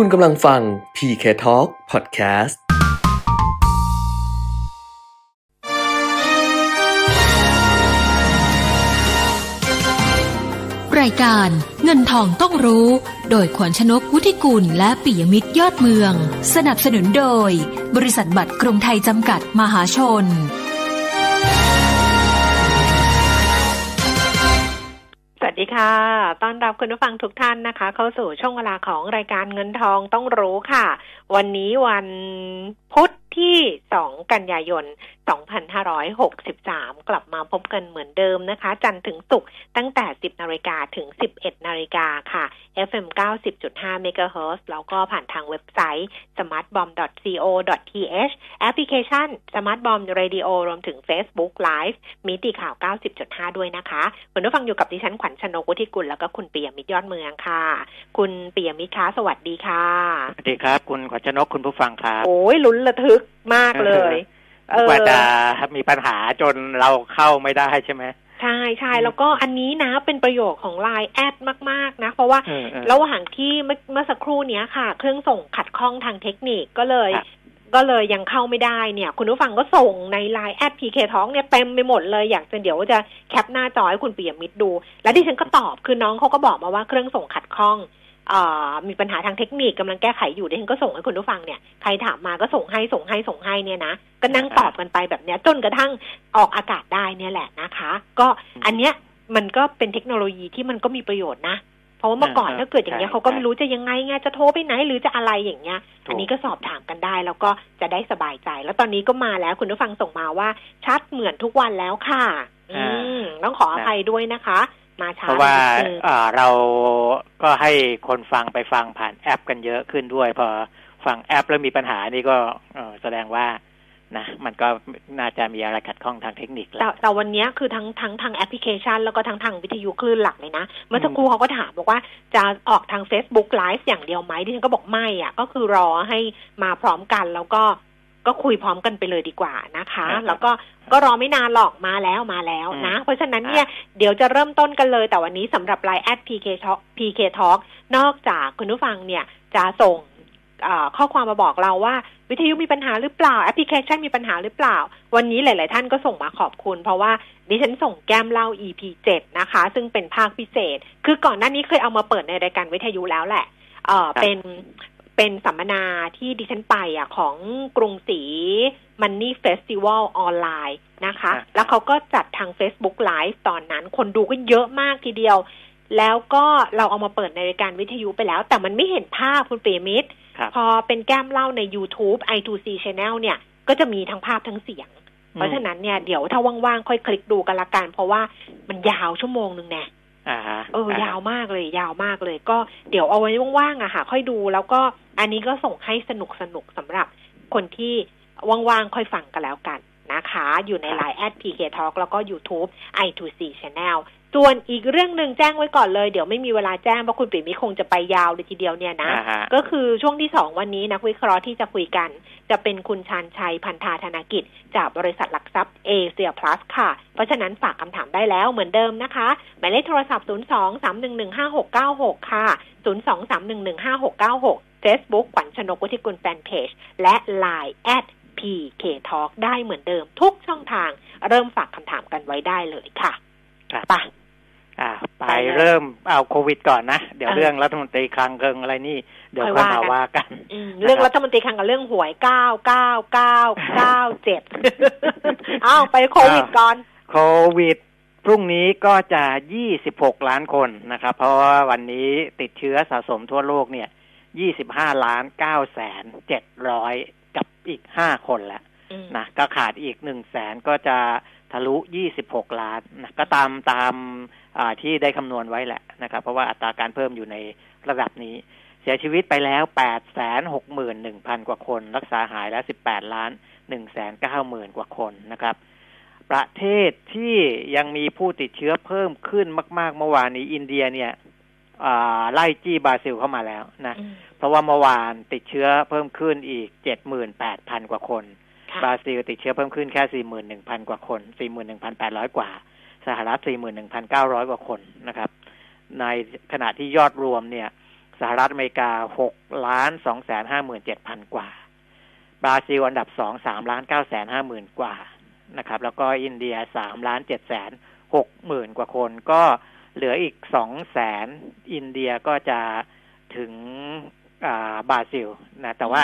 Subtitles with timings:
[0.00, 0.60] คุณกำลังฟัง
[0.96, 2.56] PK Talk Podcast
[11.00, 11.48] รายการ
[11.84, 12.86] เงินทองต้องรู้
[13.30, 16.12] โดยขวัญชนกวุฒิกุลและปิยมิตรยอดเมือง
[16.54, 17.50] สนับสนุนโดย
[17.96, 20.24] บริษัทบัตรกรุงไทยจำกัดมหาชน
[25.74, 25.94] ค่ะ
[26.42, 30.86] ต้อนรับคุณผู้ฟังทุกท่านนะคะ เข้าสู่ช่วงเวลาของรายการเงินทองต้องรู้ค่ะ
[31.34, 32.06] วันนี้วัน
[32.92, 33.58] พุธที่
[33.96, 34.84] 2 กันยายน
[35.28, 41.06] 2563 กลับมาพบกันเหมือนเดิมนะคะ จันทร์ถึงศุกร์ตั้งแต่ 10 นาฬิกาถึง
[41.36, 42.44] 11 นาฬิกาค่ะ
[42.88, 43.06] FM
[43.56, 51.96] 90.5 MHz แล้วก็ผ่านทางเว็บไซต์ smartbomb.co.th แอปพลิเคชัน smartbomb radio รวมถึง Facebook Live
[52.28, 52.74] มิติข่าว
[53.16, 57.62] 90.5 ด้วยนะคะคุณผู้ฟังอยู่กับดิฉันขวัญชนกวุฒิกุลแล้วก็คุณเปียมิตรยอดเมืองค่ะ
[58.18, 59.84] คุณเปียมิตรคะสวัสดีค่ะ
[60.34, 63.20] สวัสดีครับ คุณขวัญชนกคุณผู้ฟังครับ โอ้ยลุ้นระทึก
[63.54, 64.37] มากเลยเออ
[64.76, 65.18] กว่าจะ
[65.76, 68.04] มีปัญหาจนเราเข้าไม่ได้ใช่ไหม
[68.42, 71.34] ใช่ใช่แล้วก็อันนี้นะเป็นประโยชน์ของ Line แอด
[71.70, 77.26] มาก ๆ นะ เพราะว่าเออเออระหว่างที่เมื่อเมื่อสักครู่เนี้ยค่ะ เครื่องส่งขัดข้องทางเทคนิคก็เลยครับ
[77.74, 82.98] ก็เลยยังเข้าไม่ได้เนี่ย คุณผู้ฟังก็ส่งใน Line แอดพีเคท้องเนี่ยเต็มไปหมดเลย อยากจะเดี๋ยวจะ
[83.30, 84.70] แคปหน้าจอให้คุณปิยมิตรดู
[85.02, 87.92] แล้วดิฉันก็ตอบคือน้องเขาก็บอกมาว่าเครื่องส่งขัดข้องเอ่อ
[88.88, 95.90] มีปัญหาทางเทคนิคกำลังแก้ไขอยู่ดิฉันก็ส่งให้คุณผู้ฟังเนี่ยใครถามมาก็ส่งให้ส่งให้ส่งให้เนี่ยนะก็นั่งตอบกันไปแบบเนี้ยจนกระทั่ง
[96.36, 97.90] ออกอากาศได้เนี่ยแหละนะคะ
[98.20, 98.26] ก็
[98.66, 98.92] อันเนี้ย
[99.36, 101.56] มันก็เป็นเทคโนโลยีที่มันก็มีประโยชน์นะ
[101.98, 110.48] เพราะว่าเมื่อก่อนอ่าถ้าเกิดอย่างเงี้ยใช่เขาก็ใช่ไม่รู้จะยังไงไงจะโทรไปไหนหรือจะอะไรอย่างเงี้ยถูกอันนี้ก็สอบถามกันได้ แล้วก็จะได้สบายใจ แล้วตอนนี้ก็มาแล้วคุณผู้ฟังส่งมาว่า
[110.84, 112.24] ชัดเหมือนทุกวันแล้วค่ะ
[112.72, 112.82] อื
[113.18, 114.58] มต้องขออภัยด้วยนะคะ
[115.02, 116.48] มาช้าเพราะว่านิดนึงเอ่อเรา
[117.42, 117.72] ก็ให้
[118.08, 120.48] คนฟังไปฟังผ่านแอป กันเยอะขึ้นด้วย พอ
[121.06, 122.36] ฟังแอปแล้วมีปัญหานี่ก็
[122.74, 123.46] เอ่อแสดงว่า
[124.18, 124.68] นะมันก็
[125.20, 131.98] น่าจะมีอะไรขัดข้องทางเทคนิคแหแต่ละแต่วันเนี้ยคือทั้งทั้งทางแอปพลิเคชัน แล้วก็ทั้งทางวิทยุคลื่นหลักเลยนะ เมื่อสักครู่เขาก็ถามบอกว่า
[132.34, 136.18] จะออกทาง Facebook Live อย่างเดียวไหมดิฉันก็บอกไม่อะ ก็คือรอให้
[136.62, 137.62] มาพร้อมกันแล้วก็
[138.26, 140.50] ก็คุยพร้อมกันไปเลยดีกว่านะคะครับแล้วก็
[140.92, 143.66] ก็รอไม่นานหรอกมาแล้วมาแล้วนะ เพราะฉะนั้นเนี่ย
[143.98, 147.58] เดี๋ยวจะเริ่มต้นกันเลย แต่วันนี้สำหรับ Line แอด PK Talk PK Talk
[147.96, 149.24] นอกจากคุณผู้ฟังเนี่ย
[149.54, 149.96] จะส่ง
[150.64, 151.94] เอ่อข้อความมาบอกเราว่า
[152.30, 154.76] วิทยุมีปัญหาหรือเปล่าแอปพลิเคชันมีปัญหาหรือเปล่า
[155.16, 157.12] วันนี้หลาย ๆ ท่านก็ส่งมาขอบคุณ เพราะว่า
[157.48, 158.82] ดิฉันส่งแก้มเล่า EP
[159.14, 163.44] 7นะคะ ซึ่งเป็นภาคพิเศษ คือก่อนหน้านี้เคยเอามาเปิดในรายการวิทยุแล้วแหละ
[163.86, 164.38] เออครับเป็น
[165.18, 165.82] เป็นสัมมนา
[166.16, 167.36] ที่ดิฉันไปอะของ
[167.76, 168.22] กรุงศรี
[169.00, 175.38] มันนี่เฟสติวัลออนไลน์นะคะครับแล้วเขาก็จัดทาง Facebook Live ตอนนั้น คนดูก็เยอะมากทีเดียว
[175.96, 176.44] แล้วก็
[176.76, 180.08] เราเอามาเปิดในรายการวิทยุไปแล้ว แต่มันไม่เห็นภาพคุณเปรมิตร
[180.38, 183.36] ครับพอเป็นแก้มเล่าใน YouTube i2c Channel เนี่ย
[183.68, 184.88] ก็จะมีทั้งภาพทั้งเสียง
[185.32, 188.20] เพราะฉะนั้นเนี่ยเดี๋ยวถ้าว่างๆ ค่อยคลิกดูกันละกัน เพราะว่า
[188.68, 189.84] มันยาวชั่วโมงหนึ่งแน่
[190.30, 192.58] อ่าฮะเออยาวมากเลย ยาวมากเลย ก็
[192.90, 194.80] เดี๋ยวเอาไว้ว่างๆอะค่ะ ค่อยดู แล้วก็
[195.18, 197.06] อันนี้ก็ส่งให้สนุกสนุกๆสำหรับ
[197.54, 197.94] คนที่
[198.48, 199.78] ว่างๆค่อยฟังกันแล้วกัน
[200.12, 202.68] นะคะ อยู่ใน Line แอด PK Talk แล้วก็ YouTube
[203.06, 203.98] i2c Channel
[204.34, 212.08] ส่วนอีกเรื่องหนึ่งแจ้งไว้ก่อนเลย เดี๋ยวไม่มีเวลาแจ้งเพราะคุณปิ่มมิคงจะไปยาวเลยทีเดียวเนี่ยนะอ่าฮะก็คือช่วงที่สองวันนี้นักวิเคราะห์ที่จะคุยกัน
[212.50, 214.44] จะเป็นคุณชานชัยพันธาธนกิจ
[214.76, 219.28] จากบริษัทหลักทรัพย์เอเชียพลัสค่ะ เพราะฉะนั้นฝากคำถามได้แล้วเหมือนเดิมนะคะ
[219.58, 222.46] หมายเลขโทรศัพท์ 0 2 3 1 1 5 6 9 6 ค่ะ
[222.84, 226.68] 0 2 3 1 1 5 6 9 6 Facebook ขวัญชนกวุฒิกุลแฟนเพจ
[227.02, 227.14] และ
[227.44, 228.04] Line แอด
[228.38, 230.90] PK Talk ได้เหมือนเดิมทุกช่องทาง
[231.28, 233.12] เริ่มฝากคำถามกันไว้ได้เลยค่ะ
[233.72, 233.94] ครับไป
[234.80, 238.98] อ่าไปไปเลยเริ่มเอาโควิดก่อนนะ เดี๋ยวเออเรื่องรัฐมนตรีคลังเกิงอะไรนี่
[239.32, 243.40] เดี๋ยวค่ค่ออยยว่ามากันว่ากันอืมเรื่องรัฐมนตรีคลังกับเรื่องหวยเก้าเก้าเก้า
[243.76, 244.42] เก้าเจ็ด
[245.66, 246.76] อ้าวไปโควิดก่อน
[247.10, 247.16] โค
[247.58, 247.78] วิด
[248.24, 249.24] พรุ่งนี้ก็จะ
[249.76, 252.08] 26 ล้านคนนะครับ เพราะว่าวันนี้
[252.40, 253.88] ติดเชื้อสะสมทั่วโลกเนี่ย
[254.44, 256.04] 25ล้าน9แสน
[256.68, 258.62] 700 กับอีก 5 คนแล้ว
[259.16, 260.98] นะก็ขาดอีกหนึ่งแสนก็จะ
[261.52, 263.94] ทะลุยี่สิบหกล้านนะก็ตามตาม
[264.58, 267.36] อ่าที่ได้คำนวณไว้แหละนะครับ เพราะว่าอัตราการเพิ่มอยู่ใน
[267.88, 268.34] ระดับนี้
[268.82, 273.30] เสียชีวิตไปแล้วแปดแสนหกหมื่นหนึ่งพันกว่าคน รักษาหายแล้วสิบแปดล้าน
[273.68, 275.56] หนึ่งแสนเก้าหมื่นกว่าคนนะครับ
[276.30, 277.36] ประเทศที่
[277.76, 279.46] ยังมีผู้ติดเชื้อเพิ่มขึ้น
[279.78, 281.12] มาก ๆ เมื่อวานนี้อินเดียเนี่ย
[281.84, 283.94] อ่าไล่จี้บราซิลเข้ามาแล้วนะ
[284.36, 288.47] เพราะว่าเมื่อวานติดเชื้อเพิ่มขึ้นอีกเจ็ดหมื่นแปดพันกว่าคนค่ะ
[288.82, 292.50] บราซิลติดเชื้อเพิ่มขึ้นแค่สี่หมื่นหนึ่งพันกว่าคนสี่หมื่นหนึ่งพันแปดร้อยกว่า
[293.06, 295.30] สหรัฐสี่หมื่นหนึ่งพันเก้าร้อยกว่าคนนะครับ
[296.00, 296.04] ใน
[296.52, 297.68] ขณะที่ยอดรวมเนี่ย
[298.20, 299.34] สหรัฐอเมริกาหก
[299.66, 301.48] ล้านสองแสนห้าหมื่นเจ็ดพันกว่า
[302.44, 304.94] บราซิลอันดับสองสามล้านเก้าแสนห้าหมื่นกว่า
[305.58, 307.70] นะครับ แล้วก็อินเดียสามล้านเจ็ดแสน
[308.14, 309.42] หกว่าคน ก็
[309.94, 311.26] เหลืออีกสองแสน
[311.72, 312.60] อินเดียก็จะ
[313.36, 313.52] ถึง
[314.90, 315.28] บราซิล
[315.64, 316.02] นะแต่ว่า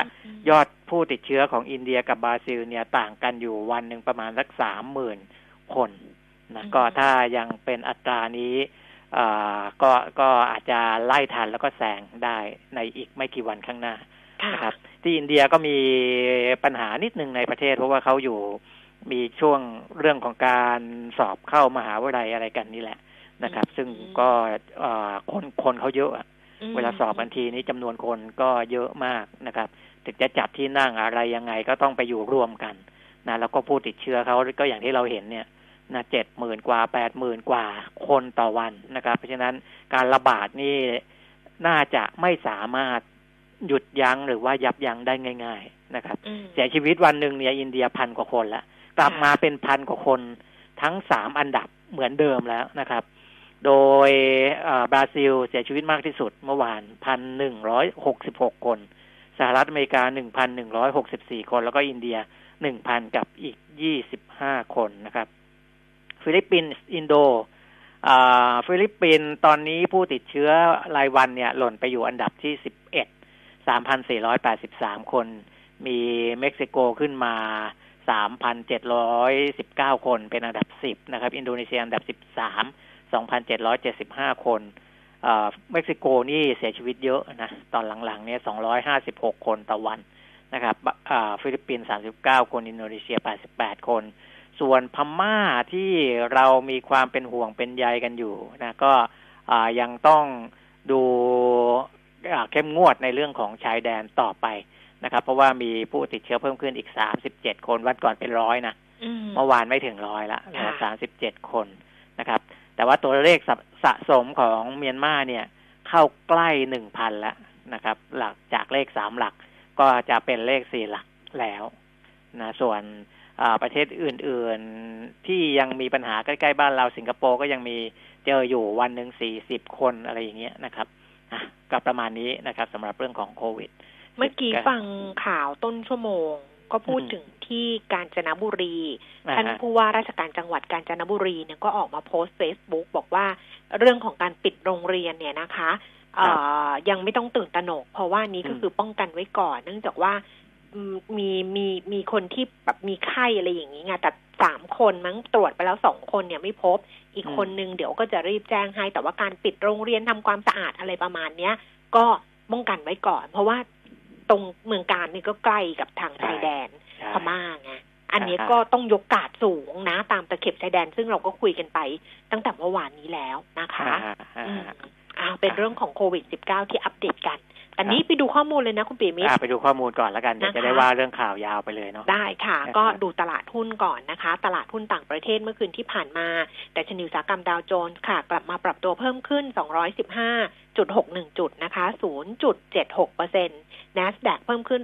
[0.49, 5.19] ยอดผู้ติดเชื้อของอินเดียกับบราซิลเนี่ยต่างกันอยู่วันหนึ่งประมาณสักสามหมื่น
[5.75, 5.91] คน
[6.55, 8.55] นะก็ถ้ายังเป็นอัตรานี้
[9.83, 12.39] ก็ก็อาจจะไล่ทันแล้วก็แซงได้
[12.75, 13.95] ในอีกไม่กี่วันข้างหน้า
[14.53, 15.77] นะครับที่อินเดียก็มี
[16.65, 18.41] ปัญหานิดหนึ่งในประเทศ เพราะว่าเขาอยู่
[19.13, 19.61] มีช่วง
[19.99, 20.81] เรื่องของการ
[21.19, 22.99] สอบเข้ามหาวิทยาลัยอะไรกันนี่แหละ
[23.45, 23.89] นะครับ ซึ่ง
[24.21, 24.29] ก็
[25.31, 26.13] คนคนเขาเยอะ
[26.75, 29.69] เวลาสอบบันทีนี้จำนวนคนก็เยอะมากนะครับ
[30.05, 32.75] ถึงจะจับที่นั่งอะไรยังไงก็ต้องไปอยู่รวมกัน
[33.29, 35.47] นะแล้วก็ผู้ติดเชื้อเขาก็อย่างที่เราเห็นเนี่ย
[35.95, 37.65] นะเจ็ดหมื่นกว่าแปดหมื่นกว่า
[38.09, 39.55] คนต่อวันนะครับ เพราะฉะนั้น
[39.95, 40.77] การระบาดนี่
[41.67, 43.01] น่าจะไม่สามารถ
[43.67, 45.15] หยุดยั้งหรือว่ายับยั้งได้
[45.45, 46.17] ง่าย ๆ นะครับ
[46.53, 48.63] เสียชีวิตวันหนึ่งเนี่ยอินเดียพันกว่าคนละ
[48.99, 50.21] กลับมาเป็นพันกว่าคน
[50.83, 53.03] ทั้งสามอันดับเหมือนเดิมแล้วนะครับ
[53.67, 53.73] โด
[54.09, 54.11] ย
[54.93, 58.79] บราซิลเสียชีวิตมากที่สุดเมื่อวานพันหนึ่งร้อยหกสิบหกคน
[59.39, 62.19] สหรัฐอเมริกาหนึ่งพันหนึ่งร้อยหกสิบสี่คน แล้วก็อินเดีย
[62.63, 65.27] หนึ่งพันกับอีกยี่สิบห้าคนนะครับ
[66.23, 67.15] ฟิลิปปินส์อินโด
[68.67, 70.51] ฟิลิปปินส์ตอนนี้ผู้ติดเชื้อ
[70.97, 73.09] รายวันเนี่ยหล่นไปอยู่อันดับที่สิบเอ็ด
[73.69, 75.27] สามพันสี่ร้อยแปดสิบสามคน
[75.87, 75.99] มี
[76.41, 77.35] เม็กซิโกขึ้นมา
[78.11, 82.65] สามพันเจ็ดร้อยสิบเก้าคนเป็นอันดับสิบนะครับ อินโดนีเซียอันดับสิบสาม
[83.15, 84.61] สองพันเจ็ดร้อยเจ็ดสิบห้าคน
[85.73, 89.99] เม็กซิโกนี่เสียชีวิตเยอะนะ ตอนหลังๆเนี่ยสองร้อยห้าสิบหกคนต่อวัน
[90.55, 90.77] นะครับ
[91.43, 94.03] ฟิลิปปินส์สามสิบเก้าคน อินโดนีเซียแปดสิบแปดคน
[94.61, 95.39] ส่วนพม่า
[95.73, 95.91] ที่
[96.35, 98.93] เรามีความเป็นห่วงเป็นใยกันอยู่นะ ก็
[99.81, 100.25] ยังต้อง
[100.91, 101.03] ดู
[102.51, 104.47] เข้มงวดในเรื่องของชายแดนต่อไป
[105.05, 108.75] นะครับ เพราะว่ามีผู้ติดเชื้อเพิ่มขึ้นอีกสามสิบเจ็ดคน วันก่อนเป็นร้อยนะ
[109.35, 110.41] เมื่อวานไม่ถึงร้อยละ
[110.83, 111.67] สามสิบเจ็ดคน
[112.21, 112.41] นะครับ
[112.77, 113.39] แต่ว่าตัวเลข
[113.85, 115.45] สะสมของเมียนมาเนี่ย
[115.89, 117.37] เข้าใกล้หนึ่งพันแล้ว
[117.75, 119.35] นะครับ หลักจากเลขสามหลัก
[119.81, 121.07] ก็จะเป็นเลขสี่หลัก
[121.41, 121.63] แล้ว
[122.41, 122.83] นะส่วน
[123.63, 124.61] ประเทศอื่น
[124.93, 127.77] ๆที่ยังมีปัญหาใกล้ๆบ้านเราสิงคโปร์ก็ยังมี
[128.27, 130.87] เจออยู่วันหนึ่งสี่สิบคนอะไรอย่างเงี้ยนะครับ
[131.71, 133.71] ก็ประมาณนี้นะครับสำหรับเรื่องของโควิด
[134.17, 134.83] เมื่อกี้ฟัง
[135.27, 136.33] ข่าวต้นชั่วโมง
[136.73, 138.77] ก็พูดถึงที่กาญจนบุรี
[139.37, 143.27] ท่านผู้ว่าราชการจังหวัดกาญจนบุรีเนี่ยก็ออกมาโพสต์เฟซบุ๊กบอกว่า
[143.79, 145.71] เรื่องของการปิดโรงเรียนเนี่ยนะคะ
[146.91, 150.13] ยังไม่ต้องตื่นตระหนก เพราะว่านี้ก็คือป้องกันไว้ก่อน เนื่องจากว่า
[151.19, 154.11] มีมีมีคนที่แบบมีไข้อะไรอย่างนี้ไงแต่
[154.43, 156.79] สามคนมั้งตรวจไปแล้วสองคนเนี่ยไม่พบ
[157.15, 161.55] อีกคนนึงเดี๋ยวก็จะรีบแจ้งให้ แต่ว่าการปิดโรงเรียนทำความสะอาดอะไรประมาณเนี้ย
[161.97, 162.05] ก็
[162.53, 163.57] ป้องกันไว้ก่อน เพราะว่า
[164.31, 166.69] ตรงเมืองการนี่ก็ใกล้กับทางชายแดน
[167.13, 167.73] พม่าไง
[168.13, 171.79] อันนี้ก็ต้องยกกาดสูงนะ ตามตะเข็บชายแดนซึ่งเราก็คุยกันไป
[172.31, 173.93] ตั้งแต่เมื่อวานนี้แล้วนะคะ
[175.21, 177.39] อ้าวเป็นเรื่องของโควิด -19 ที่อัปเดตกัน
[177.79, 186.29] อันนี้ไปดูข้อมูลเลยนะคุณปีมิตรไปดูข้อมูลก่อนแล้วกันเดี๋ยวจะได้ว่าเรื่องข่าวยาวไปเลยเนาะได้ค่ะ ก็ดูตลาดหุ้นก่อนนะคะ ตลาดหุ้นต่างประเทศเมื่อคืนที่ผ่านมา
[186.73, 189.45] แต่ชนิวสากรรมดาวโจนส์ค่ะ กลับมาปรับตัวเพิ่มขึ้น
[190.27, 191.85] 215.61 จุดนะคะ
[192.51, 193.61] 0.76เปอร์เซ็นต์
[193.97, 194.81] NASDAQ เพิ่มขึ้น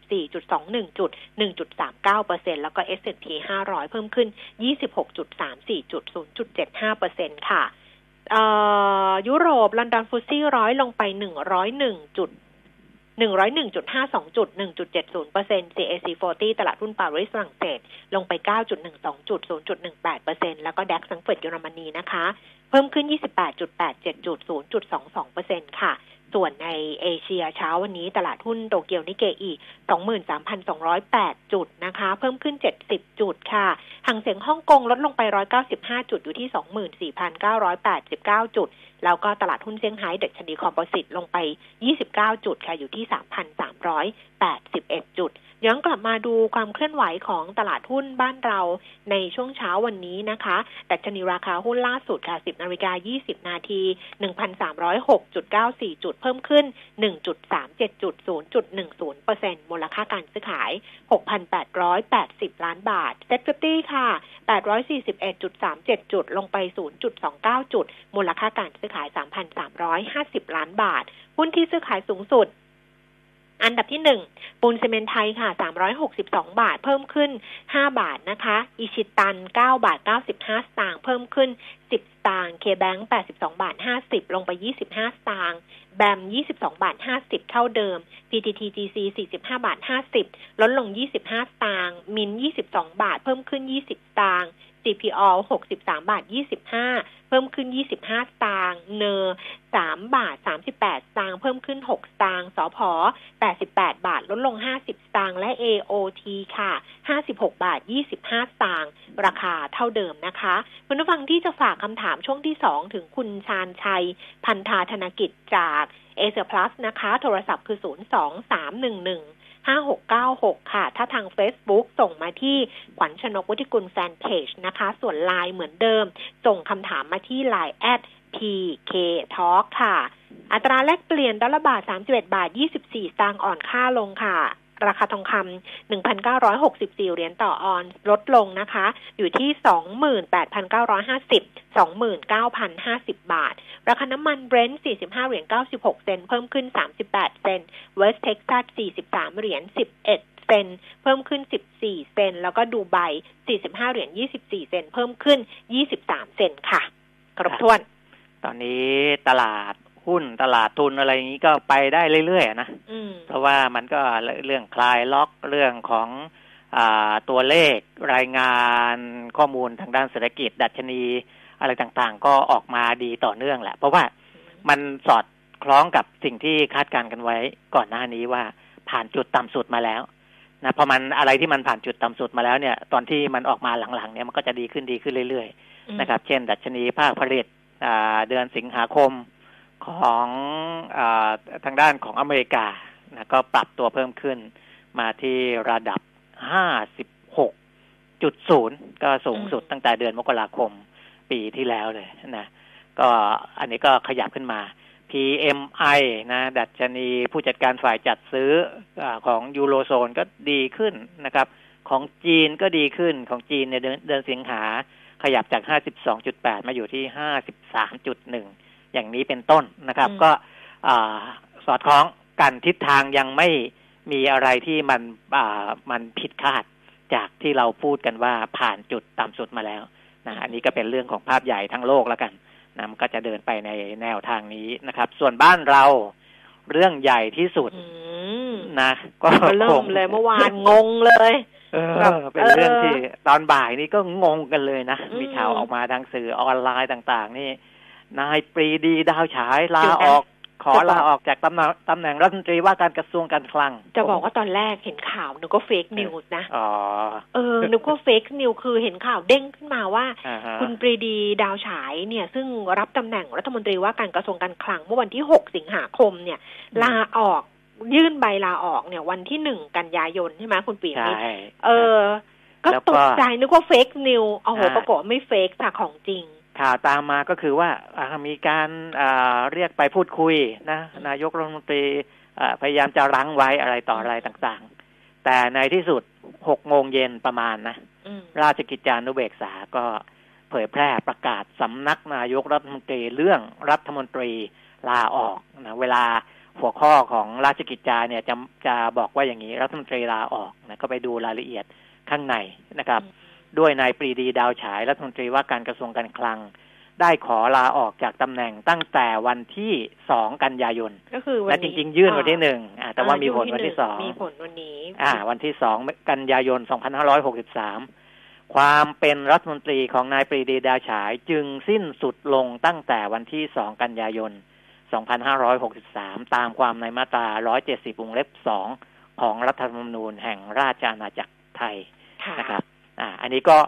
[0.00, 3.26] 164.21 จุด 1.39เปอร์เซ็นต์แล้วก็ S&P
[3.62, 4.28] 500 เพิ่มขึ้น
[5.10, 6.02] 26.34 จุด
[6.56, 7.64] 0.75เปอร์เซ็นต์ค่ะ
[9.28, 12.30] ยุโรปลอนดอน FTSE ร้อยลงไปหนึ่งร้อยหนึ่งจุด
[13.18, 17.78] หนึ่งร้อยหนึ่งจุดห้าสองจุดหนึ่งจุดเจ็ดศูนย์เปอร์เซ็นต์ CAC 40 ตลาดหุ้นปารีสฝรั่งเศส
[18.14, 22.24] ลงไปเก้าจุดหนึ่งสองจุดศูนย์จุดหนึ่งแปดเปอร์เซ็นต์แล้วก็ DAX แฟรงก์เฟิร์ตเยอรมนีนะคะ
[22.70, 25.92] เพิ่มขึ้นยี่สิบแปดจุดแปดเจ็ดจุดศูนย์จุดสองสองเปอร์เซ็นต์ค่ะ
[26.34, 26.68] ส่วนใน
[27.02, 29.52] เอเชียเช้าวันนี้ตลาดหุ้นโตเกียวนิเกอี
[30.32, 32.54] 23,208 จุดนะคะ เพิ่มขึ้น
[32.86, 33.66] 70 จุดค่ะ
[34.06, 35.22] ห่างเสียงฮ่องกงลดลงไป
[35.66, 37.10] 195 จุดอยู่ที่
[38.46, 38.68] 24,989 จุด
[39.04, 41.36] แล้วก็ตลาดหุ้นเซี่ยงไฮ้เด็กชนีคอมโพสิตลงไป
[41.90, 43.04] 29 จุดค่ะอยู่ที่
[44.30, 45.32] 3,381 จุด
[45.66, 48.60] ย้อนกลับมาดูความเคลื่อนไหวของตลาดหุ้นบ้านเรา
[49.10, 53.82] ในช่วงเช้าวันนี้นะคะดัชนีราคาหุ้นล่าสุดค่ะ 10นาฬิกา20 นาที
[54.92, 56.66] 1,306.94 จุดเพิ่มขึ้น
[57.34, 58.14] 1.37จุด
[58.70, 60.70] 0.10เปอร์เซ็นต์มูลค่าการซื้อขาย
[61.66, 64.08] 6,880 ล้านบาท SET fifty ค่ะ
[64.90, 66.56] 841.37 จุดลงไป
[67.16, 67.84] 0.29 จุด
[68.16, 69.08] มูลค่าการซื้อขาย
[69.82, 71.04] 3,350 ล้านบาท
[71.36, 72.46] หุ้นที่ซื้อขายสูงสุด
[73.62, 74.20] อันดับที่หนึ่ง
[74.60, 75.48] ปูนซีเมนไทยค่ะ
[76.04, 77.30] 362บาท เพิ่มขึ้น
[77.64, 81.94] 5บาทนะคะ อิชิตัน9บาท95สตางค์เพิ่มขึ้น10ส
[82.26, 84.50] ตางค์เคแบงค์82บาท50ลงไป
[84.84, 85.60] 25สตางค์
[85.96, 86.20] แบม
[86.50, 87.98] 22บาท50เท่าเดิม
[88.30, 89.78] PTTGC 45บาท
[90.20, 92.30] 50ลดลง25สตางค์มิน
[92.66, 94.50] 22บาทเพิ่มขึ้น20สตางค์
[94.84, 95.30] CPO
[95.68, 96.22] 63 บาท
[96.72, 99.24] 25 เพิ่มขึ้น 25 สตางค์ เนอ
[99.66, 102.78] 3บาท 38 สตางค์ เพิ่มขึ้น 6 สตางค์ สพ
[103.38, 106.22] 88 บาท ลดลง 50 สตางค์ และ AOT
[106.56, 106.72] ค่ะ
[107.18, 108.90] 56 บาท 25 สตางค์
[109.24, 110.54] ราคาเท่าเดิมนะคะ
[110.86, 114.04] คุณผู้ฟังที่จะฝากคำถามช่วงที่ 2 ถึงคุณชาญชัย
[114.44, 115.84] พันธาธนกิจจาก
[116.18, 117.78] เอเ r พลัสนะคะ โทรศัพท์คือ
[118.60, 119.33] 02311
[119.64, 122.56] 5696 ค่ะ ถ้าทาง Facebook ส่งมาที่
[122.98, 126.04] ขวัญชนกวุฒิกุลแฟนเพจนะคะ ส่วนไลน์เหมือนเดิม
[126.46, 128.00] ส่งคำถามมาที่ LINE at
[128.36, 128.92] PK
[129.34, 129.96] Talk ค่ะ
[130.52, 134.38] อัตราแลกเปลี่ยนดอลลาร์บาท 31 บาท 24 สตางค์อ่อนค่าลงค่ะ
[134.86, 139.48] ราคาทองคำ1,964 เหรียญต่อออนซ์ลดลงนะคะ อยู่ที่
[140.20, 141.42] 28,950
[143.14, 143.54] 29,050 บาท
[143.88, 146.66] ราคาน้ำมัน Brent 45 เหรียญ96 เซนต์เพิ่มขึ้น
[147.06, 147.60] 38 เซน
[147.96, 148.64] ต์ West Texas
[149.02, 149.62] 43 เหรียญ
[150.04, 150.66] 11เซนต์
[151.02, 151.42] เพิ่มขึ้น
[151.78, 152.96] 14 เซน แล้วก็ดูไบ
[153.46, 154.08] 45 เหรียญ
[154.40, 155.38] 24 เซน เพิ่มขึ้น
[155.86, 156.82] 23 เซนค่ะ
[157.38, 157.80] ครบถ้วน
[158.44, 158.88] ตอนนี้
[159.28, 159.74] ตลาด
[160.06, 164.00] หุ้นตลาดทุนอะไรอย่างนี้ก็ไปได้เรื่อยๆนะอืมเพราะว่ามันก็
[164.46, 166.08] เรื่องคลายล็อกเรื่องของ
[166.76, 167.78] อาตัวเลข
[168.14, 168.56] รายงา
[168.94, 168.96] น
[169.36, 171.02] ข้อมูลทางด้านเศรษฐกิจ ดัชนี
[171.60, 174.02] อะไรต่างๆ ก็ออกมาดีต่อเนื่องแหละ เพราะว่า
[174.68, 175.24] มันสอด
[175.64, 177.36] คล้องกับสิ่งที่คาดการณ์กันไว้
[177.74, 178.42] ก่อนหน้านี้ว่า
[178.90, 180.02] ผ่านจุดต่ำสุดมาแล้ว
[180.64, 187.46] นะพอมันอะไรที่มันผ่านจุดต่ำสุดมาแล้วเนี่ย ตอนที่มันออกมาหลังๆเนี่ยมันก็จะดีขึ้นดีขึ้นเรื่อยๆนะครับ เช่น ดัชนีภาคผลิต
[187.84, 189.10] อ่าเดือนสิงหาคม
[189.86, 190.26] ของ
[190.98, 191.00] อ
[191.64, 192.66] ทางด้านของอเมริกา
[193.14, 194.38] นะก็ปรับตัวเพิ่มขึ้น
[194.98, 195.38] มาที่
[195.70, 196.00] ระดับ
[196.52, 200.70] 56.0 ก็สูงสุดตั้งแต่เดือนมกราคม
[201.30, 202.46] ปีที่แล้วเลยนะ
[203.00, 203.08] ก็
[203.58, 204.60] อันนี้ก็ขยับขึ้นมา
[205.10, 206.00] PMI
[206.32, 208.50] นะ ดัชนีผู้จัดการฝ่ายจัดซื้อ
[209.02, 211.46] อของยูโรโซนก็ดีขึ้นนะครับ
[211.88, 214.62] ของจีนก็ดีขึ้นของจีนในเดือนเดือนสิงหา
[215.22, 215.62] ขยับจาก
[216.14, 217.04] 52.8 มาอยู่ที่
[217.74, 218.63] 53.1
[218.94, 220.30] อย่างนี้เป็นต้นนะครับอืมก็
[220.88, 221.18] อ่า
[221.66, 222.04] สอดคล้อง
[222.40, 223.48] กันทิศทางยังไม่
[224.12, 225.00] มีอะไรที่มัน
[225.36, 226.64] อ่ามันผิดคาด
[227.14, 229.82] จากที่เราพูดกันว่าผ่านจุดต่ำสุดมาแล้ว
[230.26, 232.32] นะอันนี้ก็เป็นเรื่องของภาพใหญ่ทั้งโลกแล้วกัน
[232.76, 233.70] นะมันก็จะเดินไปใน
[234.02, 235.84] แนวทางนี้นะครับ ส่วนบ้านเรา
[236.72, 237.84] เรื่องใหญ่ที่สุดอื
[238.50, 241.34] มนะก็ก็เริ่คมงเลยเมื่อวานงงเลย
[241.74, 242.94] เออแบบเป็นเรื่องเออที่
[243.28, 247.50] ตอนบ่ายนี้ก็งงกันเลยนะอืมมีข่าวออกมาทางสื่อออนไลน์ต่าง ๆ นี่
[248.20, 250.24] นายปรีดีดาวฉายลาจุดนะออก
[250.64, 256.68] ขอจะบอกลาออกจากตำแหน่งตำแหน่งรัฐมนตรีว่าการกระทรวงการคลัง จะบอกว่าตอนแรกเห็นข่าวนึกว่า fake news นะอ๋อ
[257.34, 262.46] เออนึกว่า fake news คือเห็นข่าวเด้งขึ้นมาว่าอ่าฮะคุณปรีดีดาวฉายเนี่ย ซึ่ง
[262.78, 266.38] รับตำแหน่งรัฐมนตรีว่าการกระทรวงการคลัง เมื่อวันที่ 6 สิงหาคมเนี่ย
[266.82, 267.42] ลาออก
[267.94, 271.18] ยื่นใบลาออกเนี่ย วันที่หนึ่งกันยายนใช่ไหมคุณปีใช่มิตร
[271.66, 271.98] เออ
[272.64, 276.24] ก็แล้วก็ตกใจนึกว่า fake news โอ้โหอ่าปรากฏว่าไม่ fake ค่ะของจริง
[276.60, 278.68] ข่าวตามมาก็คือว่าอ่ามีการ
[279.00, 280.36] อ่าเรียกไปพูดคุย
[280.70, 281.82] นะนายกรัฐมนตรี
[282.40, 286.02] อ่าพยายามจะรั้งไว้อะไรต่ออะไรต่างๆ แต่ในที่สุด
[286.48, 289.84] หกโมงเย็นประมาณนะอืมราชกิจจานุเบกษาก็
[290.50, 294.30] เผยแพร่ประกาศสำนักนายกรัฐมนตรีเรื่องรัฐมนตรี
[294.88, 296.04] ลาออกนะเวลา
[296.60, 298.34] หัวข้อของราชกิจจาเนี่ยจะ
[298.66, 301.64] จะบอกว่าอย่างนี้รัฐมนตรีลาออกนะก็ไปดูรายละเอียด
[302.10, 302.36] ข้างใน
[302.78, 303.02] นะครับ
[303.58, 306.38] ด้วยนายปรีดีดาวฉายรัฐมนตรีว่าการกระทรวงการคลัง
[307.00, 309.72] ได้ขอลาออกจากตำแหน่งตั้งแต่วันที่
[310.10, 315.76] สองกันยายนก็คือวันและนี้จริง ๆ ยื่นวันที่หนึ่งอ่าแต่ว่ามีผลอ่วันที่สองมีผลวันนี้ อ่า วันที่สอง
[316.10, 316.60] กันยายน
[317.76, 324.32] 2563ความเป็นรัฐมนตรีของนายปรีดีดาวฉายจึงสิ้นสุดลงตั้งแต่วันที่2กันยายน
[325.12, 327.26] 2563ตามความในมาตรา
[327.64, 328.28] 170วงเล็บ
[328.74, 331.76] 2ของรัฐธรรมนูญแห่งราชอาณาจักรไทย
[332.24, 332.62] ค่ะนะครับ
[333.04, 333.58] อ่า อันนี้ก็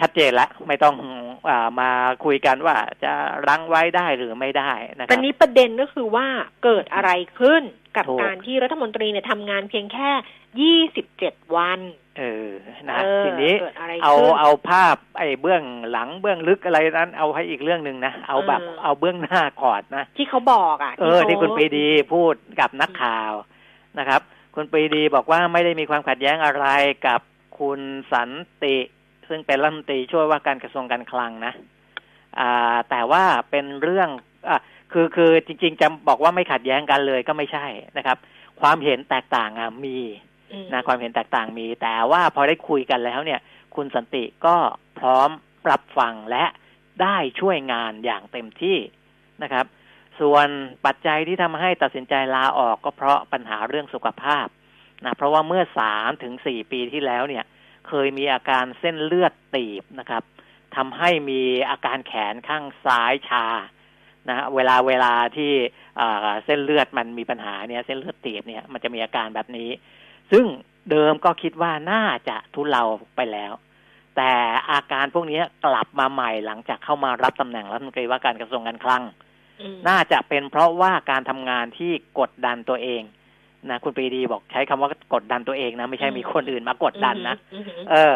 [0.00, 0.96] ชัดเจนแล้วไม่ต้อง
[1.48, 1.90] อ่ามา
[2.24, 3.12] คุยกันว่าจะ
[3.46, 6.26] รั้งไว้ได้หรือไม่ได้นะคแต่รับนี้ประเด็นก็คือว่า
[6.64, 7.10] เกิดอะไร
[7.40, 7.62] ขึ้น
[7.96, 10.10] กับถูกการที่รัฐมนตรีเนี่ยทำงานเพียงแค่
[10.60, 11.80] ยี่สิบเจ็ดวัน
[12.18, 12.50] เออ
[12.90, 23.32] นะเออทีนี้เกิดอะไรเอาขึ้นเอาภาพไอ้เบื้องหลังเบื้องลึกอะไรนั้น เอาให้อีกเรื่องหนึ่งนะเอาแบบเออเอาเบื้องหน้าก่อนนะที่เขาบอกอะเออขาที่คุณปรีดีพูดกับนักข่าว
[23.98, 24.20] นะครับ
[24.54, 26.66] คุณปรีดีบอกว่าไม่ได้มีความขัดแย้งอะไร
[27.06, 27.20] กับ
[27.60, 27.80] คุณ
[28.12, 28.30] สัน
[28.64, 28.76] ติ
[29.28, 31.54] ซึ่งเป็นรัฐมนตรีช่วยว่าการกระทรวงการคลังนะ
[32.38, 34.08] อ่าแต่ว่าเป็นเรื่อง
[34.48, 34.58] อะ
[34.92, 38.16] คือคือจริง ๆ จะบอกว่าไม่ขัดแย้งกันเลยก็ไม่ใช่นะครับ
[38.60, 39.98] ความเห็นแตกต่างอะมี
[40.52, 43.40] อืมนะความเห็นแตกต่างมี แต่ว่าพอได้คุยกันแล้วเนี่ย
[43.74, 44.56] คุณสันติก็
[44.98, 45.30] พร้อม
[45.70, 46.44] รับฟังและ
[47.02, 48.76] ได้ช่วยงานอย่างเต็มที่
[49.42, 49.66] นะครับ
[50.20, 50.48] ส่วน
[50.86, 54.46] ปัจจัยที่ทำให้ตัดสินใจลาออกก็เพราะปัญหาเรื่องสุขภาพ
[55.02, 57.44] นะเพราะว่าเมื่อสามถึงสี่ปีที่แล้วเนี่ย
[57.88, 60.22] เคยมีอาการเส้นเลือดตีบนะครับ
[60.76, 63.46] ทำให้มีอาการแขนข้างซ้ายชา
[64.28, 65.52] นะฮะเวลาเวลาที่
[66.00, 69.70] อ่าเส้นเลือดมันมีปัญหาเนี่ย เส้นเลือดตีบเนี่ยมันจะมีอาการแบบนี้
[70.32, 70.44] ซึ่ง
[70.90, 72.84] เดิมก็คิดว่าน่าจะทุเลา
[73.16, 73.52] ไปแล้ว
[74.16, 74.32] แต่
[74.70, 79.02] อาการพวกนี้กลับมาใหม่หลังจากเข้ามารับตำแหน่งรัฐมนตรีว่าการกระทรวงการคลัง
[79.60, 83.02] อืมน่าจะเป็นเพราะว่าการทำงานที่กดดันตัวเอง
[83.70, 88.14] นะคุณปรีดีบอกใช้คำว่ากดดันตัวเองนะไม่ใช่มีคนอื่นมากดดันนะอืมอืมเออ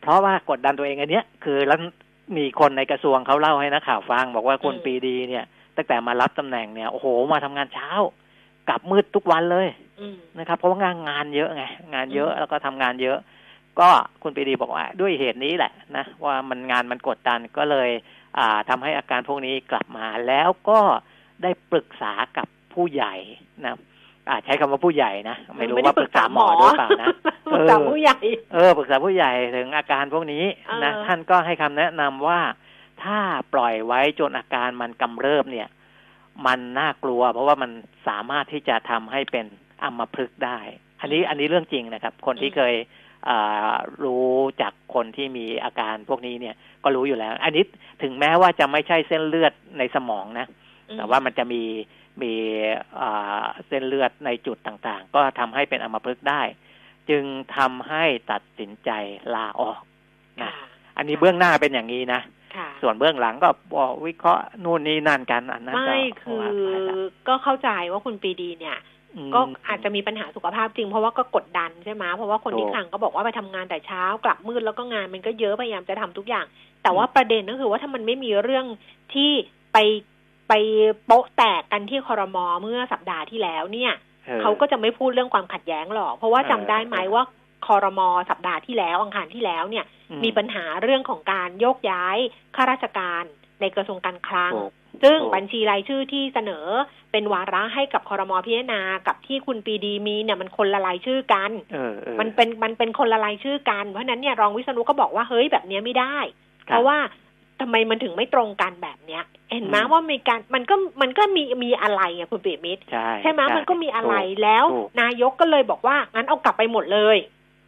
[0.00, 1.78] เพราะว่ากดดันตัวเองอันเนี้ยคือแล้ว
[2.36, 5.44] มีคนในกระทรวงเขาเล่าให้นักข่าวฟัง บอกว่าคุณปรีดีเนี่ย
[5.76, 7.90] ตั้งแต่มารับตำแหน่งเนี่ยโอ้โหมาทำงานเช้า
[8.68, 9.66] กลับมืดทุกวันเลย
[10.00, 11.64] อืมนะครับ เพราะว่างานงานเยอะไง
[11.94, 13.18] งานเยอะแล้วก็ทำงานเยอะ
[13.80, 13.88] ก็
[14.22, 17.90] คุณปรีดีบอกว่า ด้วยเหตุนี้แหละนะว่ามันงานมันกดดันก็เลย
[18.38, 20.80] อ่าทำให้อาการพวกนี้กลับมาแล้วก็
[21.42, 23.14] ได้ปรึกษากับผู้ใหญ่
[23.64, 23.74] นะ
[24.28, 27.08] อ่าใช้คำว่าผู้ใหญ่นะไม่รู้ว่าปรึกษาหมอด้วยเปล่านะ
[27.52, 28.18] ปรึกษาผู้ใหญ่
[28.54, 30.44] เออปรึกษาผู้ใหญ่ถึงอาการพวกนี้
[30.84, 32.40] นะเออท่านก็ให้คำแนะนำว่า
[33.02, 33.18] ถ้า
[33.54, 35.68] ปล่อยไว้จนอาการมันกำเริบเนี่ย
[36.46, 37.70] มันน่ากลัว เพราะว่ามัน
[38.08, 39.46] สามารถที่จะทำให้เป็น
[39.82, 40.58] อัมพฤกษ์ได้
[41.00, 42.74] อันนี้อันนี้เรื่องจริงนะครับ คนที่เคย
[43.28, 43.74] อ่า
[44.04, 44.30] รู้
[44.62, 47.64] จากคนที่มีอาการพวกนี้เนี่ยก็รู้อยู่แล้ว อันนี้
[48.02, 50.46] ถึงแม้ว่าจะไม่ใช่เส้นเลือดในสมองนะ
[50.96, 51.62] แต่ว่ามันจะมี
[52.22, 52.34] มี
[53.00, 56.42] อ่าเส้นเลือดในจุดต่างๆ ก็ทำให้เป็นอัมพฤกษ์ได้
[57.10, 57.24] จึง
[57.56, 58.90] ทำให้ตัดสินใจ
[59.34, 59.80] ลาออก
[60.42, 62.20] นะค่ะอันนี้เบื้องหน้าเป็นอย่างนี้นะ
[62.56, 66.94] ค่ะส่วนเบื้องหลังก็บอกวิเคราะห์นู่นนี่นั่นกันอันนั้นก็ไม่คือว่าไปละ
[67.28, 68.78] ก็เข้าใจว่าคุณปรีดีเนี่ย
[69.26, 76.46] มก็อาจจะมีปัญหาสุขภาพจริงเพราะว่าก็กดดันใช่ไหมเพราะว่าคนที่ถูกคลังก็บอกว่าไปทำงานแต่เช้ากลับมืดแล้วก็งานมันก็เยอะพยายามจะทำทุกอย่าง
[76.82, 78.66] แต่ว่าประเด็นก็คือว่าถ้ามันไม่มีเรื่อง
[79.14, 79.30] ที่
[79.72, 79.78] ไป
[80.50, 80.54] ไป
[81.06, 83.92] โป๊ะแตกกันที่คอรมอเมื่อสัปดาห์ที่แล้วเนี่ย
[84.28, 87.22] ออเขาก็จะไม่พูดเรื่องความขัดแย้งหรอก เพราะว่าเออจำได้ไหมว่า
[87.66, 92.18] คอรมอสัปดาห์ที่แล้ว อังคารที่แล้วเนี่ยอืมีปัญหาเรื่องของการโยกย้าย
[92.56, 93.24] ข้าราชการ
[93.60, 94.70] ในกระทรวงการคลังถูก
[95.02, 96.66] ซึ่งถูกบัญชีรายชื่อที่เสนอ
[97.12, 106.16] เป็นวาระให้กับคอรมอพิจารณากับที่คุณปรีดีมีเนี่ยมันคนละรายชื่อกันเออเออมันเป็นมันเป็นคนละรายชื่อกัน เพราะฉะนั้นเนี่ยรองวิษณุก็บอกว่าเฮ้ยแบบเนี้ยไม่ได้
[106.68, 106.98] คเพบราะว่า
[107.60, 117.16] ทำไมมันถึงไม่ตรงกันแบบเนี้ย เห็นไหมอืมว่ามีการมันก็มันก็มีมีอะไรอะคุณปิยมิตรใช่ใช่ไหมมันก็มีอะไรถูกแล้วถูกนายกก็เลยบอกว่างั้นเอากลับไปหมดเลย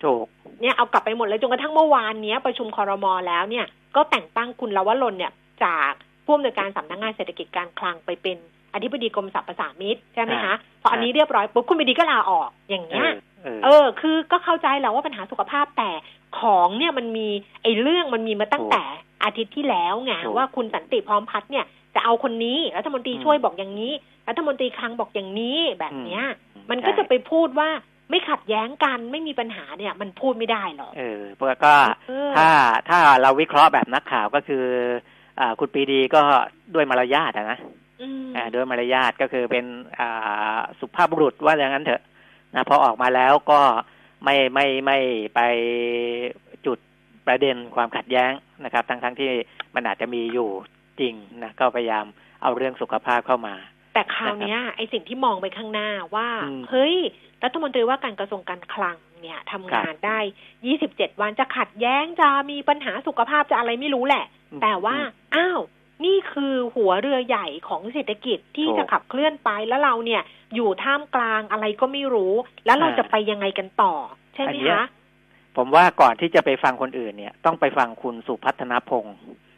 [0.04, 0.24] ถูก
[0.60, 5.32] เนี่ยเอากลับไปหมดเลยจนกระทั่งเมื่อวานเนี้ยประชุมคอรมอแล้วเนี่ย ก็แต่งตั้งคุณลวรนเนี่ย
[5.64, 5.92] จาก
[6.24, 8.36] ผู้อำนวยการสำนักงานเศรษฐกิจการคลังไปเป็น
[8.74, 13.10] อธิบดีกรมสรรพสามิตใช่ไหมคะพออันนี้เรียบร้อยปุ๊บคุณปรีดีก็ลาออกอย่างเอเงี้ย
[13.44, 15.90] อเออเออ คือก็เข้าใจแหล้วว่าปัญหาสุขภาพแต่
[16.40, 17.28] ของเนี่ยมันมี
[17.62, 18.82] ไอ้เรื่องมันมีมาตั้งแต่
[19.24, 23.92] อาทิตย์ที่แล้วไงถูกว่าคุณสันติพร้อมพัฒน์เนี่ยจะเอาคนนี้รัฐมนตรีอืมช่วยบอกอย่างนี้
[24.28, 27.70] รัฐมนตรีคลังบอกอย่างนี้แบบเนี้ยอืมันก็จะใช่ไปพูดว่า
[28.10, 31.74] ไม่ขัดแย้งกันไม่มีปัญหาเนี่ย มันพูดไม่ได้หรอกเออเพราะก็
[32.08, 32.48] เออถ้า
[32.88, 34.64] ถ้าเราวิเคราะห์แบบนักข่าวก็คือ
[35.40, 36.22] อ่าคุณปรีดีก็
[36.74, 37.58] ด้วยมารยาทอะนะ
[38.02, 39.64] อืมอ่าด้วยมารยาทก็คือเป็น
[40.00, 42.02] อ่าสุภาพบุรุษว่าอย่างนั้นเถอะ
[42.54, 43.60] นะพอออกมาแล้วก็
[44.24, 44.98] ไม่ไม่ไม่
[45.34, 45.40] ไป
[46.50, 46.51] จุด
[47.26, 48.32] ประเด็นความขัดแย้ง
[48.64, 49.30] นะครับ ทั้งทั้งที่
[49.74, 50.50] มันอาจจะมีอยู่
[51.00, 52.04] จริงนะก็พยายาม
[52.42, 53.54] เอาเรื่องสุขภาพเข้ามา
[53.94, 56.96] แต่คราวเนี้ยไอ้สิ่งที่มองไปข้างหน้าว่าอืมเฮ้ย
[57.44, 60.18] รัฐมนตรีว่าการกระทรวงการคลังเนี่ยทำงานได้
[60.70, 64.24] 27 วันจะขัดแย้งจะมีปัญหาสุขภาพจะอะไรไม่รู้แหละ
[64.62, 64.96] แต่ว่า
[65.36, 65.60] อ้าว
[66.04, 70.22] นี่คือหัวเรือใหญ่ของเศรษฐกิจที่ถูกจะขับเคลื่อนไปแล้วเราเนี่ย
[70.54, 72.34] อยู่ท่ามกลางอะไรก็ไม่รู้
[72.66, 73.94] แล้วเราอ่าจะไปยังไงกันต่อ
[74.34, 74.86] ใช่ไหมอันเนี้ยคะ
[75.56, 79.16] ผมว่าก่อนที่จะไปฟังคนอื่นเนี่ย ต้องไปฟังคุณสุพัฒนพงศ์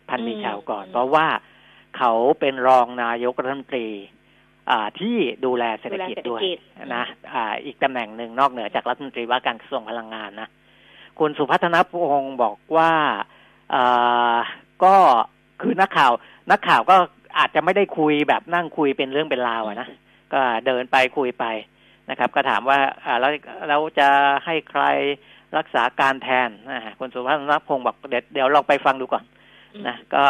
[0.08, 1.26] พันมีชาวก่อนอืมเพราะว่า
[1.96, 3.88] เขาเป็นรองนายกรัฐมนตรี
[4.70, 10.48] อ่าที่ดูแลเศรษฐกิจด้วยดูแลเศรษฐกิจนะอ่าอีกตำแหน่งหนึ่งนอกเหนือจากรัฐมนตรีว่าการกระทรวงพลังงานนะ
[11.18, 12.92] คุณสุพัฒนพงศ์บอกว่า
[13.74, 14.36] อ่า
[14.84, 14.94] ก็
[15.62, 16.12] คือนักข่าว
[16.50, 16.96] นักข่าวก็
[17.38, 19.88] อาจจะไม่ได้คุยแบบนั่งคุยเป็นเรื่องเป็นราวอะนะ
[20.32, 21.44] ก็เดินไปคุยไป
[22.10, 23.32] นะครับ ก็ถามว่าอ่าแล้ว
[23.68, 24.08] เราจะ
[24.44, 24.84] ให้ใคร
[25.58, 29.24] รักษาการแทนนะคุณสุพัฒนพงศ์บอกเดี๋ยวเดี๋ยวลองไปฟังดูก่อน
[29.86, 30.24] นะก็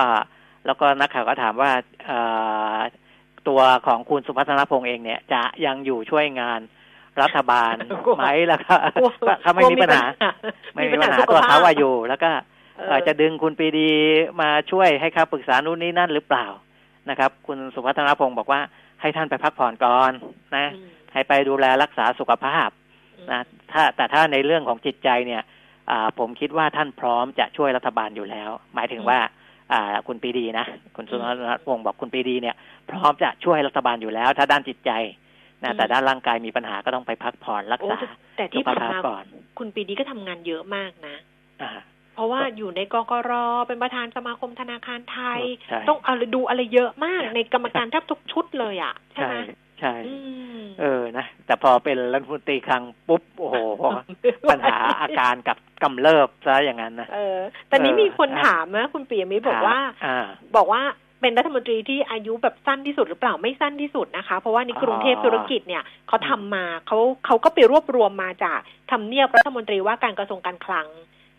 [0.67, 1.71] แล้วก็นักข่าวก็ถามว่า
[2.07, 2.19] เอ่
[2.77, 2.79] อ
[3.49, 6.61] ตัวของคุณสุพัฒนพงศ์เองเนี่ย จะยังอยู่ช่วยงาน
[7.23, 7.75] รัฐบาล
[8.07, 9.11] กลัวไหมแล้วก็กลัว
[9.43, 10.05] เขาไม่มีปัญหา
[10.75, 12.31] ไม่มีปัญหาสุขตัวภพเขาว่าอยู่แล้วก็
[12.77, 13.91] เอเอ่อจะดึงคุณปรีดี
[14.41, 16.47] มาช่วยให้คำปรึกษานู่นนี่นั่นหรือเปล่า
[17.11, 18.61] นะครับ คุณสุพัฒนพงศ์บอกว่า
[19.01, 20.13] ให้ท่านไปพักผ่อนก่อน
[20.57, 22.69] นะอืมให้ไปดูแลรักษาสุขภาพ
[23.33, 25.43] นะถ้าแต่ถ้าในเรื่องของจิตใจเนี่ย
[25.91, 29.19] อ่าผมคิดว่าท่านพร้อมจะช่วยรัฐบาลอยู่แล้ว หมายถึงว่า
[29.73, 32.57] อ่าคุณปรีดีนะคุณสุนทรพงศ์บอกคุณปรีดีเนี่ย
[32.91, 34.91] พร้อมจะช่วยรัฐบาลอยู่แล้ว ถ้าด้านจิตใจ
[35.65, 37.99] นะแต่ด้านร่างกายมีปัญหาก็ต้องไปพักผ่อนรักโอ้ษา
[38.37, 39.25] แต่สุที่ขผ่านภาพมาก่อน
[39.59, 41.17] คุณปีดีก็ทำงานเยอะมากนะ
[41.63, 41.71] อ่า
[42.15, 43.33] เพราะว่าอยู่ในกกร
[43.67, 49.37] เป็นประธานสมาคมธนาคารไทยใช่ต้องอะไรดูอะไรเยอะมากในกรรมการแทบทุกชุดเลยอะ ใช่ใช่ไหม
[49.81, 50.44] ใช่อืม
[50.81, 53.57] เออนะแต่พอเป็นรัฐมนตรีคลังปุ๊บโอ้โห
[54.51, 60.83] ปัญหาอาการกับกำเริบซะอย่างนั้นนะเออแต่นี้เออมีคนถามนะคุณปียมิตรบอกว่าอ่าบอกว่า
[61.21, 68.59] เป็นรัฐมนตรีที่อายุแบบสั้นที่สุดหรือเปล่าไม่สั้นที่สุดนะคะ เพราะว่าในกรุงเทพอ๋อธุรกิจเนี่ยเขาทำมาเขาเขาก็ไปรวบรวมมาจาก
[68.91, 70.87] ทำเนียบรัฐมนตรีว่าการกระทรวงการคลัง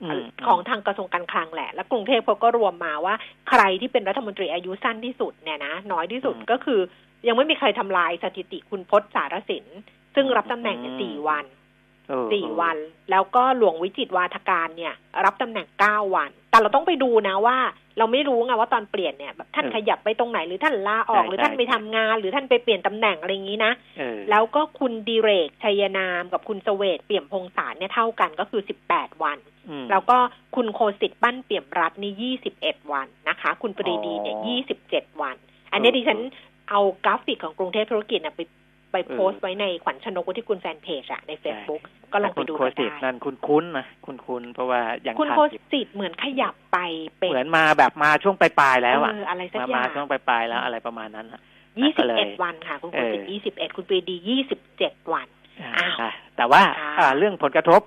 [0.04, 3.16] อืมของทางกระทรวงการคลังแหละ และกรุงเทพเขาก็รวมมาว่า
[3.50, 6.80] ใครที่เป็นรัฐมนตรีอายุสั้นที่สุดเนี่ยนะน้อยที่สุดอืมก็คือ
[7.28, 9.66] ยังไม่มีใครทำลายสถิติคุณพจน์สารสิน
[10.16, 11.46] ซึ่งรับตำแหน่งเนี่ยอืมสี่วัน
[12.08, 12.78] เออสี่วัน
[13.12, 14.94] แล้วก็หลวงวิจิตรวาทการเนี่ย
[15.26, 17.58] รับตำแหน่งเก้าวัน แต่เราต้องไปดูนะว่า
[17.98, 29.38] เราไม่รู้ไงว่าตอนเปลี่ยนเนี่ยแบบท่านขยับไปตรงไหนหรือท่านลาออกหรือท่านไปทำงาน หรือท่านไปเปลี่ยนตำแหน่งอะไรอย่างนี้นะเออแล้วก็คุณดีเรกชัยนามกับคุณเสเวตเปี่ยมพงษารเนี่ยเท่ากันก็คือสิบแปดวัน
[29.70, 30.18] อืมแล้วก็
[30.56, 35.36] คุณโคสิตปั้นเปี่ยมรัฐนี่ยี่สิบเอ็ดวันนะคะ คุณปรีดีเนี่ยอ๋อยี่สิบเจ็ดวัน
[35.72, 36.20] อันนี้เออดิฉัน
[36.70, 38.42] เอากราฟิกของกรุงเทพธุรกิจนะไป
[38.92, 41.82] ไปเออโพสต์ไว้ในขวัญชนกวุฒิกุลแฟนเพจอะใน Facebook
[42.14, 46.78] ก็ลองไปดูคุณโคกันสิตได้นั่นคุณคุ้นๆนะคุณคุ้นๆเพราะว่ายังคุณทันโคอยู่สิตเหมือนขยับไป
[47.18, 51.42] เป็นเหมือนมาแบบมาช่วงปลายๆแล้วอะเอออะไรสักมาอมาย่างช่วงปลายๆแล้วอะไรประมาณนั้นอะ
[51.80, 55.28] ยี่ก็สิบเลเอ็ยดวันค่ะ คุณโคสิตเออยี่สิบเอ็ดคุณปรีดียี่สิบเจ็ดวัน
[55.78, 57.82] อ้าวอ่าแต่ว่าค่ะอ่าเรื่องผลกระทบ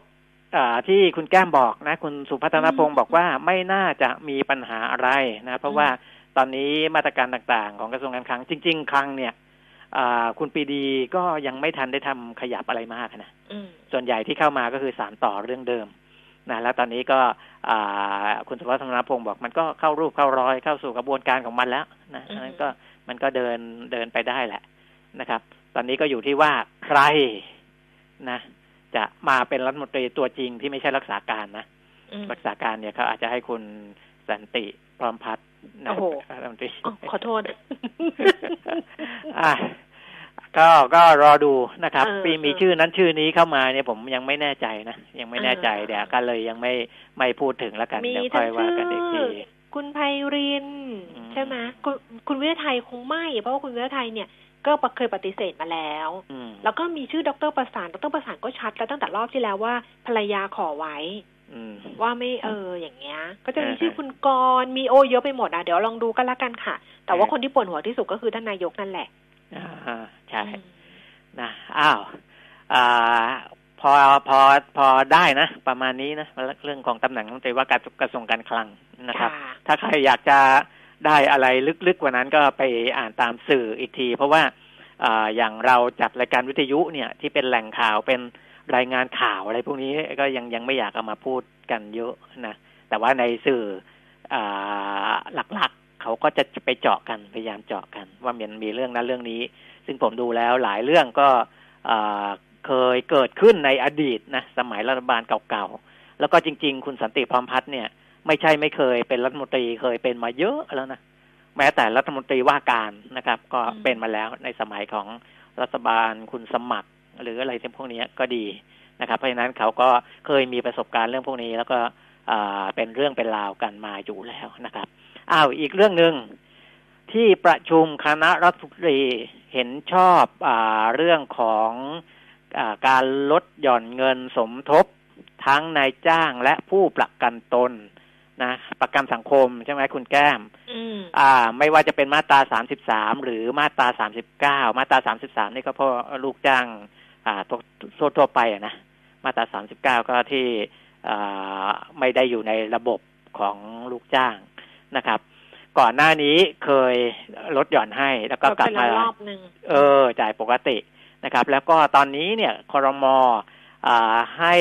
[0.56, 5.08] อ่าที่คุณแก้มบอกนะ คุณสุพัฒนพงอืศ์มบอกว่าไม่น่าจะมีปัญหาอะไร
[5.48, 5.88] นะ เพราะอืมว่า
[6.36, 9.32] ตอนนี้มาตรการต่างๆ ของกระทรวงการคลัง จริง ๆ คลังเนี่ย
[9.96, 10.84] อ่าคุณปรีดี
[11.16, 15.86] ก็ยังไม่ทันได้ทำขยับอะไรมากนะอืมส่วนใหญ่ที่เข้ามาก็คือสารต่อเรื่องเดิม
[16.50, 17.18] นะแล้วตอนนี้ก็
[17.68, 22.68] อ่าคุณสุวัฒนพงศ์บอกมันก็เข้ารูปเข้ารอยเข้าสู่กระบวนการของมันแล้วนะอือฮึนั้นก็
[23.08, 23.58] มันก็เดิน
[23.92, 24.62] เดินไปได้แหละ
[25.20, 25.40] นะครับ
[25.74, 26.52] ตอนนี้ก็อยู่ที่ว่า
[26.86, 27.00] ใคร
[28.30, 28.38] นะ
[28.96, 31.64] จะมาเป็นรัฐมนตรีตัวจริงที่ไม่ใช่รักษาการนะ
[32.12, 33.62] อืมรักษาการเนี่ยเขาอาจจะให้คุณ
[34.28, 34.64] สันติ
[34.98, 35.47] พร้อมพัฒน์นะ
[35.86, 37.42] โอ้โหรัฐมนตรีอ๋อขอโทษ
[39.40, 39.52] อะ
[40.58, 41.52] ก็ก็รอดู
[41.84, 46.72] นะครับเออปีมีเออชื่อนั้นชื่อนี้เข้ามาเนี่ยผมยังไม่แน่ใจนะยังไม่แน่ใจเออเดี๋ยวก็เลยยังไม่
[47.18, 49.28] ไม่พูดถึงแล้วกันมีเดี๋ยวทั้ค่องยว่ากันอีกทีชื่อ
[49.74, 49.98] คุณไพ
[50.34, 50.66] ริน
[51.16, 51.94] อืมใช่ไหมคุณ
[52.28, 54.28] คุณวิทยาไทยคงไม่ เพราะว่าคุณวิทยาไทยเนี่ย
[54.66, 59.74] ก็เคยปฏิเสธมาแล้วอืมแล้วก็มีชื่อดรประสานดรประสานก็ชัดแล้วตั้งแต่รอบที่แล้วว่า
[60.06, 61.37] ภรรยาขอไว้อืม
[62.02, 64.28] ว่าไม่เอออย่างเงี้ย ก็จะมีเออชื่อคุณก
[64.62, 66.74] รณ์มีโอเยอะไปหมดอะ เดี๋ยวลองดูกันละกันค่ะ
[67.06, 69.08] แต่ว่าเออคนที่ปวดหัวที่สุดก็คือท่านนายกนั่นแหละ
[69.56, 70.62] อ่าใช่อืม
[71.40, 72.00] นะอ้าว
[72.72, 73.26] อ่า
[73.80, 73.90] พอ
[74.28, 74.38] พอ
[74.76, 76.28] พอได้นะ ประมาณนี้นะ
[76.64, 78.68] เรื่องของตำแหน่งรัฐมนตรีว่าการกระทรวงการคลัง
[79.08, 80.38] นะครับค่ะถ้าใครอยากจะ
[81.06, 81.46] ได้อะไร
[81.86, 82.62] ลึกๆกว่านั้นก็ไป
[82.98, 84.42] อ่านตามสื่ออีกที เพราะว่า
[85.04, 88.20] อ่าอย่างเราจัดรายการวิทยุเนี่ยที่เป็นแหล่งข่าวเป็น
[88.76, 92.14] รายงานข่าวอะไรพวกนี้ก็ยังยังไม่อยากเอามาพูดกันเยอะ
[92.46, 92.54] นะ
[92.88, 93.62] แต่ว่าในสื่อ
[94.34, 95.12] อ่า
[95.54, 99.40] หลักๆ เขาก็จะไปเจาะกันพยายามเจาะกัน ว่ามันมีเรื่องนั้นเรื่องนี้
[99.86, 101.28] ซึ่งผมดูแล้วหลายเรื่องก็
[101.90, 102.28] อ่า
[102.66, 107.88] เคยเกิดขึ้นในอดีตนะสมัยรัฐบาลเก่าๆ แล้วก็จริง ๆ คุณสันติพร้อมพัฒน์เนี่ย
[108.26, 111.00] ไม่ใช่ไม่เคยเป็นรัฐมนตรีเคยเป็นมาเยอะแล้วนะ
[111.56, 115.06] แม้แต่รัฐมนตรีว่าการนะครับ ก็อืมเป็นมาแล้วในสมัยของ
[115.60, 116.90] รัฐบาลคุณสมัคร
[117.22, 118.44] หรืออะไรพวกนี้ก็ดี
[119.00, 119.88] นะครับ เพราะฉะนั้นเขาก็
[120.26, 121.78] เคยมีประสบการณ์เรื่องพวกนี้ แล้วก็
[122.30, 124.86] อ่าเป็นเรื่องเป็นราวกันมาอยู่แล้วนะครับ
[125.32, 126.14] อ้าวอีกเรื่องหนึ่ง
[127.12, 128.98] ที่ประชุมคณะรัฐมนตรี
[129.52, 131.70] เห็นชอบอาเรื่องของ
[132.58, 134.86] อาการลดหย่อนเงินสมทบ
[135.46, 137.72] ทั้งนายจ้างและผู้ประกันตน
[138.42, 140.40] นะประกันสังคมใช่ไหมคุณแก้ม
[140.72, 142.40] อืมอ่า ไม่ว่าจะเป็นมาตรา
[142.82, 143.88] 33หรือมาตรา
[144.68, 145.92] 39มาตรา33นี่ก็เพราะ
[146.24, 146.66] ลูกจ้าง
[147.26, 148.74] อ่าทั่วทั่วไปอะนะ
[149.24, 150.46] มาตรา39ก็ที่
[151.08, 153.00] อ่าไม่ได้อยู่ในระบบ
[153.38, 153.56] ของ
[153.92, 154.36] ลูกจ้าง
[154.96, 155.20] นะครับ
[155.78, 156.94] ก่อนหน้านี้เคย
[157.56, 160.76] ลดหย่อนให้แล้วก็กลับไปมาแล้วรอบหนึ่งเออ จ่ายปกติ
[161.24, 163.04] นะครับ แล้วก็ตอนนี้เนี่ยคอรม
[163.86, 164.56] อ่าให้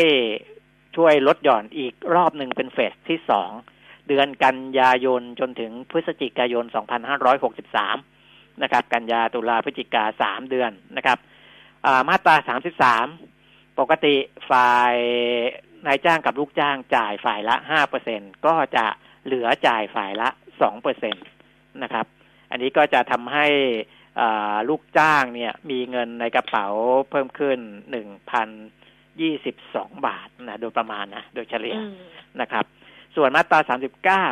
[0.96, 3.52] ช่วยลดหย่อนอีกรอบหนึ่งเป็นเฟสที่สอง
[4.08, 6.66] เดือนกันยายนจนถึงพฤศจิกายน
[7.44, 11.36] 2563 นะครับ กันยาตุลาพฤศจิกาสามเดือนนะครับอ่า
[12.10, 12.36] มาตรา
[13.08, 14.16] 33ปกติ
[14.50, 14.96] ฝ่าย
[15.88, 17.56] นายจ้างกับลูกจ้างจ่ายฝ่ายละ
[18.02, 18.86] 5%ก็จะ
[19.26, 20.30] เหลือจ่ายฝ่ายละ
[20.72, 22.06] 2%นะครับ
[22.52, 23.48] อันนี้ก็จะทำให้
[24.20, 26.68] อ่าลูกจ้างเนี่ย มีเงินในกระเป๋า
[27.10, 27.60] เพิ่มขึ้น
[27.92, 28.50] หนึ่งพัน
[29.22, 31.94] ยี่สิบสองบาทนะโดยประมาณนะโดยเฉลี่ยอืม
[32.42, 32.66] นะครับ
[33.16, 34.28] ส่วนมาตราสามสิบเก้า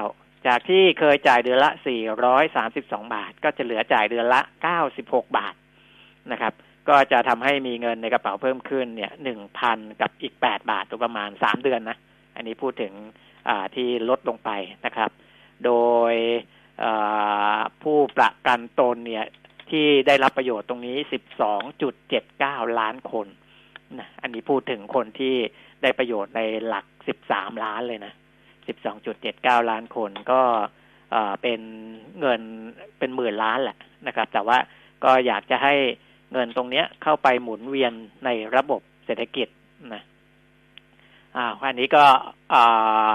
[0.48, 5.56] จากที่เคยจ่ายเดือนละสี่ร้อยสามสิบสองบาท ก็จะเหลือจ่ายเดือนละเก้าสิบหกบาท
[6.32, 6.54] นะครับ
[6.90, 11.98] ก็จะทำให้มีเงินในกระเป๋าเพิ่มขึ้นเนี่ยหนึ่งพันกับอีกแปดบาทตัวประมาณสามเดือนนะ
[12.36, 12.94] อันนี้พูดถึง
[13.76, 14.50] ที่ลดลงไป
[14.86, 15.10] นะครับ
[15.66, 15.72] โด
[16.12, 16.14] ย
[17.84, 19.26] ผู้ประกันตนเนี่ย
[19.70, 20.98] ที่ได้รับประโยชน์ตรงนี้
[21.68, 23.28] 12.79ล้านคน
[24.00, 25.36] นะอันนี้พูดถึงคนที่
[25.82, 26.86] ได้ประโยชน์ในหลัก
[27.24, 28.14] 13ล้านเลยนะ
[28.92, 30.42] 12.79ล้านคนก็
[31.42, 31.62] เป็น
[32.20, 32.42] เงิน
[33.00, 34.58] เป็นหมื่นล้านแหละนะครับ แต่ว่า
[35.04, 35.76] ก็อยากจะให้
[36.32, 37.94] เงินตรงเนี้ยเข้าไปหมุนเวียน
[38.26, 39.48] ในระบบเศรษฐกิจ
[39.94, 40.04] นะ
[41.36, 42.04] อ่าอันนี้ก็
[42.54, 43.12] อ่า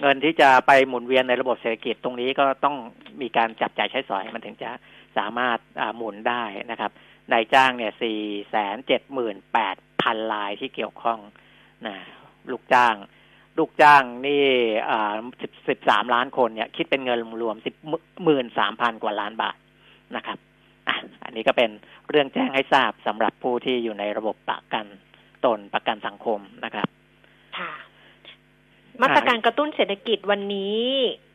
[0.00, 2.76] เงินที่จะไปหมุนเวียนในระบบเศรษฐกิจตรงนี้ก็ต้อง
[3.20, 4.70] มีการจับจ่ายใช้สอยมันถึงจะ
[5.16, 6.90] สามารถาหมุนได้นะครับ
[7.32, 11.18] นายจ้างเนี่ยสี่แสนเจ็ดหมื่นแปดพันลายที่เกี่ยวข้อง
[11.86, 11.94] นะ
[12.50, 12.94] ลูกจ้าง
[13.58, 14.44] ลูกจ้างนี่
[14.90, 17.74] อ่าสิบสิบสามล้านคนเนี่ย คิดเป็นเงินรวมสิบ
[18.24, 19.56] หมื่นสามพันกว่าล้านบาท
[20.16, 20.38] นะครับ
[20.88, 21.70] อะอันนี้ก็เป็น
[22.10, 24.86] เรื่องแจ้งให้ทราบสำหรับผู้ที่อยู่ในระบบประกัน
[25.44, 26.88] ตนประกันสังคมนะครับ
[27.58, 27.72] ค่ะ
[29.02, 30.80] มาตรการกระตุ้นเศรษฐกิจวันนี้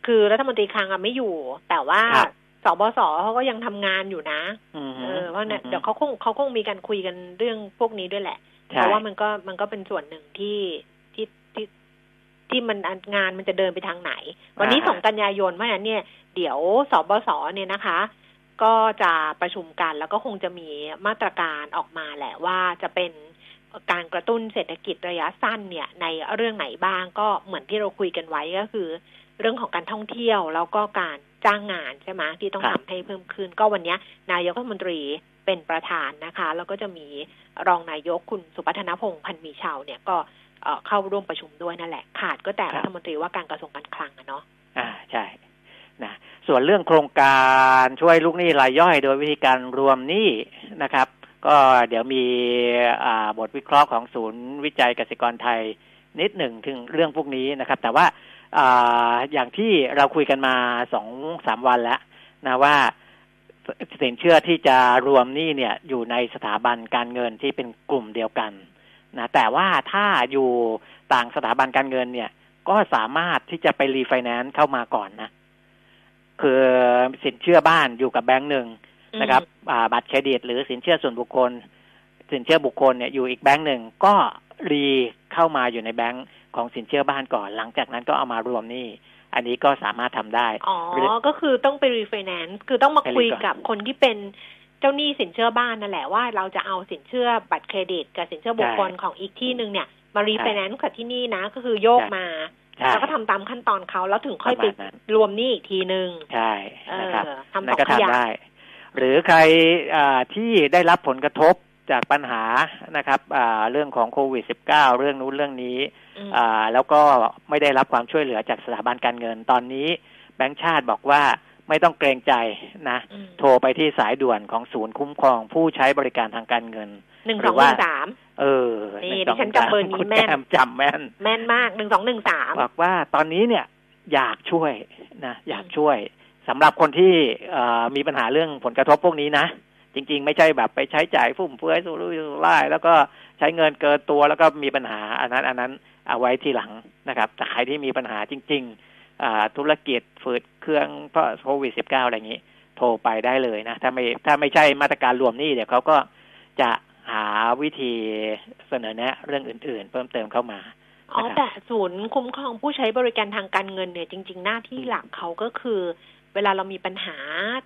[0.06, 1.34] คือรัฐมนตรีคลังอะไม่อยู่
[1.70, 2.32] แต่ว่าครับ
[2.66, 4.42] สบสเขาก็ยังทำงานอยู่นะ
[4.76, 8.38] อืมเออเพราะเนี่ยอืมเดี๋ยวเขาคงเขาคงมีการคุยกันเรื่องพวกนี้ด้วยแหละ
[8.70, 10.60] ใช่เพราะว่ามันก็มันก็เป็นส่วนหนึ่งที่
[11.14, 11.66] ที่ที่
[12.50, 12.78] ที่มัน
[13.16, 14.14] งานมันจะเดินไปทางไหน
[14.60, 16.02] วันนี้สองกันยายนเพราะฉะนั้นเนี่ย
[16.36, 16.58] เดี๋ยว
[16.92, 18.00] สบสเนี่ยนะคะ
[18.64, 20.70] ก็จะประชุมกันแล้วก็คงจะมี
[21.08, 23.12] มาตรการออกมาแหละว่าจะเป็น
[23.92, 28.88] การกระตุ้นเศรษฐกิจระยะสั้นเนี่ยในเรื่องไหนบ้างก็เหมือนที่เราคุยกันไว้ก็คือ
[29.40, 33.96] เรื่องของการท่องเที่ยวแล้วก็การจ้างงานใช่ไหมที่ต้องทำให้เพิ่มขึ้น ก็วันนี้
[34.32, 35.00] นายกรัฐมนตรี
[35.46, 37.08] เป็นประธานนะคะ แล้วก็จะมี
[37.68, 40.18] รองนายกคุณสุพัฒนพงษ์พันมีชาวเนี่ยก็
[40.88, 44.44] เข้าร่วมประชุมด้วยนั่นแหละ ขาดก็แต่รัฐมนตรีว่าการกระทรวงการคลังอะเนาะ
[44.78, 45.26] อ่าใช่
[46.04, 46.14] นะ
[46.52, 47.40] ส่วนเรื่องโครงกา
[47.84, 50.30] รช่วยลูกหนี้รายย่อย โดยวิธีการรวมหนี้
[50.84, 51.08] นะครับ
[51.46, 51.56] ก็
[51.90, 52.24] เดี๋ยวมี
[53.38, 55.62] บทวิเคราะห์ของศูนย์วิจัยเกษตรกรไทย
[56.20, 58.06] นิดหนึ่งถึงเรื่องพวกนี้นะครับ แต่ว่า
[58.58, 58.60] อ
[59.34, 60.56] อย่างที่เราคุยกันมา
[60.94, 61.08] สอง
[61.48, 62.00] สามวันแล้ว
[62.46, 62.76] นะว่า
[64.02, 68.52] สินเชื่อที่จะรวมหนี้เนี่ยอยู่ในสถาบันการเงินที่เป็นกลุ่มเดียวกัน
[69.18, 70.50] นะแต่ว่าถ้าอยู่
[71.14, 72.30] ต่างสถาบันการเงินเนี่ย
[72.70, 75.32] ก็สามารถที่จะไปรีไฟแนนซ์เข้ามาก่อนนะ
[76.42, 76.62] คือ
[77.24, 78.68] สินเชื่อบ้านอยู่กับแบงก์หนึ่ง
[79.22, 81.52] นะครับอ่าบัตรเครดิต หรือสินเชื่อส่วนบุคคล
[82.32, 84.14] สินเชื่อบุคคลเนี่ยอยู่อีกแบงก์หนึ่งก็
[84.72, 84.86] รี
[85.34, 86.26] เข้ามาอยู่ในแบงก์
[86.56, 88.88] ของสินเชื่อบ้านก่อน หลังจากนั้นก็เอามารวมหนี้
[89.34, 94.18] อันนี้ก็สามารถทำได้ อ๋อหรือก็คือต้องไปรีไฟแนนซ์คือต้องมาไปรีคุยก่อนกับคนที่เป็น
[94.80, 102.26] เจ้าหนี้สินเชื่อบ้านนั่นแหละว่าเราจะเอาสินเชื่อบัตรเครดิต กับสินเชื่อบุคคลของอีกที่หนึ่งเนี่ย มารีไฟแนนซ์กับที่นี่นะ ก็คือโยกมา
[102.69, 106.52] ใช่ แล้วก็ทำตามขั้นตอนเขาแล้วถึงค่อยปไประมาณนั้นรวมหนี้อีกทีหนึ่งใช่
[106.90, 108.28] เออนะครับทำสนั่อนงก็ขยัทำกได้
[108.98, 109.38] หรือใคร
[109.96, 111.56] อ่าที่ได้รับผลกระทบ
[111.92, 112.44] จากปัญหา
[112.98, 115.78] นะครับอ่าเรื่องของโควิด -19 เรื่องนู้นเรื่องนี้
[116.18, 117.02] อืมอ่าแล้วก็
[117.50, 119.88] ไม่ได้รับความช่วยเหลือจากสถาบันการเงินตอนนี้
[120.36, 121.22] แบงก์ชาติบอกว่า
[121.70, 122.34] ไม่ต้องเกรงใจ
[122.90, 126.90] นะอืมโทรไปที่สายด่วนของศูนย์คุ้มครองผู้ใช้บริการทางการเงิน
[127.26, 128.08] หนึ่งหสรือองหว่านึ่งสาม
[128.40, 133.66] เออนี่หงสงดิฉันจำเบอร์นี้คุณแม่นแอมจำแม่นแม่นมากหนึ่งสองหนึ่งสามบอกว่าตอนนี้เนี่ย
[134.14, 134.72] อยากช่วย
[135.26, 135.98] นะอยากช่วย
[136.48, 137.14] สำหรับคนที่
[137.52, 139.46] เอ่อมีปัญหาเรื่องผลกระทบพวกนี้นะ
[139.96, 142.94] จริง ๆ ไม่ใช่แบบไปใช้จ่ายฟุ่มเฟือยสุรุ่ยสุร่ายแล้วก็
[143.38, 145.72] ใช้เงินเกินตัวแล้วก็มีปัญหาอันนั้นอันนั้น
[146.08, 146.72] เอาไว้ทีหลัง
[147.10, 152.40] นะครับ แต่ใครที่มีปัญหาจริงๆอ่าธุรกิจฝืดเครื่องเพราะโควิดสิบเก้าอะไรอย่างนี้
[152.78, 155.98] โทรไปได้เลยนะ ถ้าไม่ถ้าไม่ใช่มาตรการรวมหนี้เดี๋ยวเขาก็
[156.62, 156.70] จะ
[157.12, 157.26] หา
[157.62, 157.94] วิธี
[158.68, 160.60] เสนอแนะเรื่องอื่น ๆ เพิ่มเติมเข้ามา
[161.14, 165.82] อ๋อนะครับแต่ศูนย์คุ้มครองผู้ใช้บริการทางการเงินเนี่ยจริง ๆ หน้าที่หลักเขาก็คือ
[166.36, 167.18] เวลาเรามีปัญหา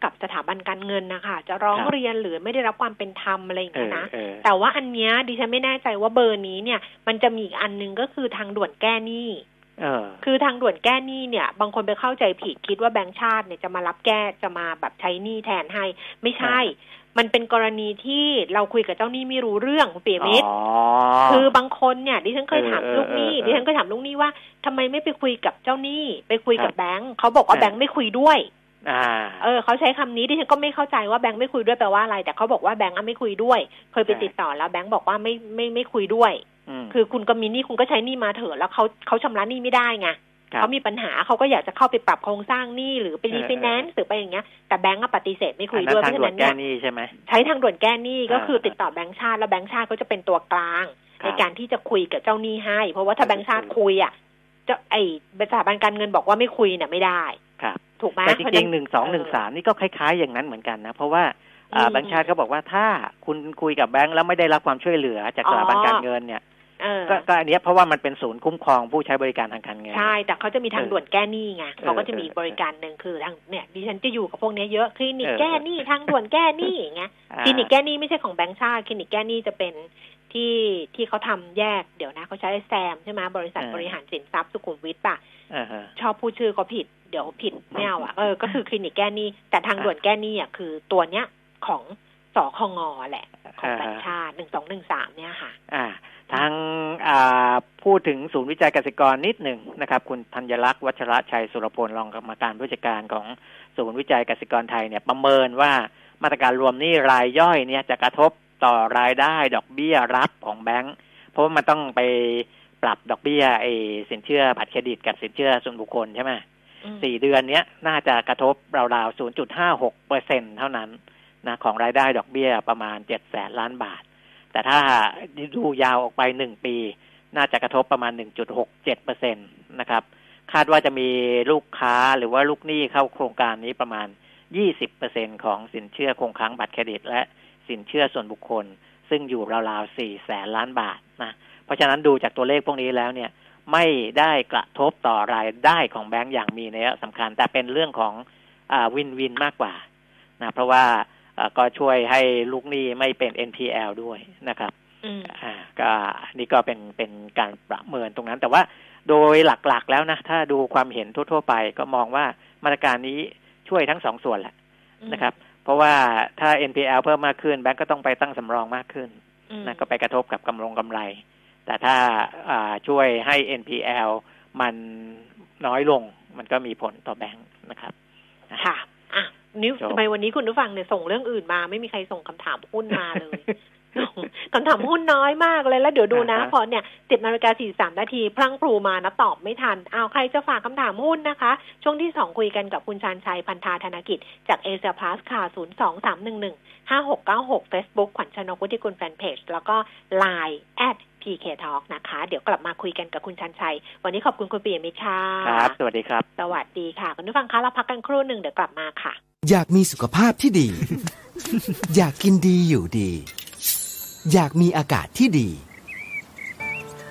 [0.03, 9.29] กับสถาบันการเงินนะคะจะร้องครับเรียนหรือไม่ได้รับความเป็นธรรมอะไรอย่างเอเงี้ยอนะเออแต่ว่าอันเนี้ยดิฉันไม่แน่ใจว่าเบอร์นี้เนี่ย มันจะมีอีกอันหนึงก็คือทางด่วนแก้หนี้
[9.81, 15.85] เออคือทางด่วนแก้หนี้เนี่ย บางคนไปเข้าใจผิดคิดว่าแบงก์ชาติเนี่ยจะมารับแก้จะมาแบบใช้หนี้แทนให้
[16.23, 16.59] ไม่ใช่
[17.17, 20.57] มันเป็นกรณีที่เราคุยกับเจ้าหนี้ไม่รู้เรื่องคุณเปียมิตรอ๋อ
[21.31, 24.29] คือบางคนเนี่ยดิฉันเคยถามเออลูกหนี้เออเออดิฉันเคยถามลูกหนี้ว่า
[24.65, 28.37] ทำไมไม่ไปคุยกับเจ้าหนี้ไปคุยกับครับแบงค์เขาบอกว่าเออแบงค์ไม่คุยด้วย
[28.89, 29.05] อ่า
[29.43, 33.59] เออเขาใช้คำนี้ดิฉันก็ไม่เข้าใจว่าแบงค์ไม่คุยด้วยแปลว่าอะไร แต่เขาบอกว่าแบงค์อะไม่คุยด้วย
[33.91, 36.33] เคยไปใช่ติดต่อแล้วแบงค์บอกว่าไม่ไม่ไม่คุยด้วย
[36.81, 40.17] มคือคุณก็มีหนี้คุณก็ใช้หนี้มาเถอะแล้วเขาเขาชำระหนี้ไม่ได้ไงครับ
[40.59, 50.85] เขามีปัญหาเขาก็อยากจะเข้าไปปรับโครงสร้างหนี้หรือไปเออรีไฟแนนซ์หรือไปอย่างเงี้ย แต่แบงก์ก็ปฏิเสธไม่คุอัยนนั้ด้วยนเพทางราะฉะด่วนั้นนเนี่แก้ยหนี้ใช่ไหมใช้ทางด่วนแก้หนี้ก็คือเออติดต่อแบงก์ชาติแล้วแบงก์ชาติก็จะเป็นตัวกลาง
[51.21, 54.13] ครับในการที่จะคุยกับเจ้าหนี้ให้ เพราะว่าถ้าเออแบงก์ชาติคุยอะ
[54.67, 55.01] จะไอ้
[55.51, 57.23] สถาบันการเงินบอกว่าไม่คุยเนี่ยไม่ได้
[57.63, 61.23] ครับถูกไหมแต่จเพาะริฉะงๆหนึ่งสองหนึ่งสามนี่ก็คล้ายๆ อย่างนั้นเหมือนกันนะ เพราะว่า
[61.75, 62.85] อ่าอืมแบงก์ชาติเขาบอกว่าถ้า
[63.25, 66.52] คุณคุยกับแบงก์แล้วไม่ได้รับความช่วยเหลือจากอ๋อสถาบันการเงินเนี่ยเออ
[67.09, 79.73] ก็ก็อันเนี้ยเพราะว่ามันเป็นศูนย์คุ้มครองผู้ใช้บริการทางการเงินใช่ แต่เขาจะมีทางเออด่วนแก้หนี้ไงเขาก็จะมีเออบริการหนึ่งคือทางเนี่ยดิฉันจะอยู่กับพวกเนี้ยเยอะคลินิกเออแก้หนี้ทางด่วนแก้หนี้อย่างเงี้ยอ่าคลินิกแก้หนี้ไม่ใช่ของแบงก์ชาติคลินิกแก้หนี้จะเป็น
[80.33, 80.55] ที่
[80.95, 85.15] ที่เขาทำแยกเดี๋ยวนะเขาใช้แซมใช่ไหมบริษัทบริหารสินทรัพย์สุขุมวิทป่ะ
[85.55, 91.25] อ่าฮะชอบพูดชื่อก็ผิดเดี๋ยวผิดไม่เอาอะเออก็คือคลินิกแก้หนี้แต่ทางด่วนแก้หนี้อะคือตัวเนี้ย
[91.67, 91.81] ของ
[92.35, 93.27] สคงแหละ
[93.59, 95.85] ของแบงก์ชาติหนึ่งสองหนึ่งสามเนี่ยค่ะ อ่า
[96.33, 96.51] ทาง
[97.07, 103.25] อ่าพูดถึงศูนย์วิจัยเกษตรกรนิดหนึ่งนะครับ คุณธัญลักษณ์วัชระชัยสุรพลรองกรรมการผู้จัดการของ
[103.75, 105.71] ศูนย์วิจัยเกษตรกรไทยเนี่ยประเมินว่า
[106.23, 108.31] มาตรการรวมหนี้รายย่อยเนี่ยจะกระทบ
[108.65, 110.95] ต่อรายได้ดอกเบี้ยรับของแบงก์
[111.31, 112.01] เพราะว่ามันต้องไป
[112.83, 113.73] ปรับดอกเบี้ยไอ้
[114.09, 116.33] สินเชื่อบัตรเครดิตกับสินเชื่อส่วนบุคคลใช่ไหม
[116.83, 118.55] อืมสี่เดือนเนี้ยน่าจะกระทบ
[118.95, 119.19] ราวๆ
[119.59, 120.89] 0.56เปอร์เซ็นเท่านั้น
[121.47, 124.03] นะของรายได้ดอกเบี้ยประมาณ7แสนล้านบาท
[124.53, 124.79] แต่ถ้า
[125.55, 126.75] ดูยาวออกไปหนึ่งปี
[127.35, 128.11] น่าจะกระทบประมาณ
[128.49, 129.41] 1.67เจ็ดเปอร์เซ็นต
[129.79, 130.03] นะครับ
[130.53, 131.09] คาดว่าจะมี
[131.51, 134.07] ลูกค้าหรือว่าลูกหนี้เข้าโครงการนี้ประมาณ
[134.53, 137.21] 20เปอร์เซ็นของสินเชื่อคงค้างบัตรเครดิต และ
[137.67, 138.65] สินเชื่อส่วนบุคคล
[139.09, 141.31] ซึ่งอยู่ราวๆ4แสนล้านบาทนะ
[141.65, 143.29] เพราะฉะนั้นดูจากตัวเลขพวกนี้แล้วเนี่ย
[143.71, 143.85] ไม่
[144.19, 148.13] ได้กระทบต่อรายได้ของแบงก์อย่างมีนัยสำคัญ แต่เป็นเรื่องของ
[148.73, 149.73] อวินวินมากกว่า
[150.41, 150.83] นะเพราะว่า
[151.57, 154.19] ก็ช่วยให้ลูกหนี้ไม่เป็น NPL ด้วย
[154.49, 154.71] นะครับ
[155.05, 155.91] อืมอ่าก็
[156.37, 158.61] นี่ก็เป็นเป็นการประเมินตรงนั้น แต่ว่า
[159.09, 162.25] โดยหลักๆแล้วนะ ถ้าดูความเห็นทั่ว ๆ ไปก็มองว่า
[162.63, 163.19] มาตรการนี้
[163.69, 164.55] ช่วยทั้งสองส่วนแหละ
[165.13, 165.93] นะครับ เพราะว่า
[166.39, 169.09] ถ้า NPL เพิ่มมากขึ้นแบงก์ก็ต้องไปตั้งสำรองมากขึ้น
[169.51, 170.99] อืมนะก็ไปกระทบกับกำลงกำไร
[171.65, 171.95] แต่ถ้า
[172.49, 174.09] อ่าช่วยให้ NPL
[174.61, 174.75] มัน
[175.65, 176.01] น้อยลง
[176.37, 177.93] มันก็มีผลต่อแบงค์นะครับ
[178.65, 178.75] ค่ะ
[179.15, 179.23] อะ
[179.61, 183.39] นิ้วทำไมวันนี้คุณผู้ฟังเนี่ยส่งเรื่องอื่นมา ไม่มีใครส่งคำถามหุ้นมาเลย
[184.53, 191.51] คำถามหุ้นน้อยมากเลยแล้วเดี๋ยวดูนะ พอเนี่ยสิบนาฬิกาสี่สามนาทีพรั่งพรูมานะตอบไม่ทันอ้าวใครจะฝากคำถามหุ้นนะคะ
[191.83, 196.55] ช่วงที่สองคุยกันกับคุณชานชัยพันธาธนกิจ จากเอเชียพลัสค่ะศูนย์สองสามหนึ่งหนึ่ง
[196.89, 199.75] ห้าหกเก้าหกเฟซบุ๊กขวัญชนกวุฒิกุลแฟนเพจแล้วก็
[200.17, 209.13] ไลน์แอด PK Talk นะคะ เดี๋ยวกลับมาคุยกันกับคุณชันชัย วันนี้ขอบคุณคุณปียมิตรค่ะครับ สวัสดีครับ สวัสดีค่ะ คุณผู้ฟังคะเราพักกันครู่หนึ่งเดี๋ยวกลับมาค่ะ
[209.49, 210.67] อยากมีสุขภาพที่ดี
[211.95, 213.11] อยากกินดีอยู่ดี
[214.31, 215.49] อยากมีอากาศที่ดี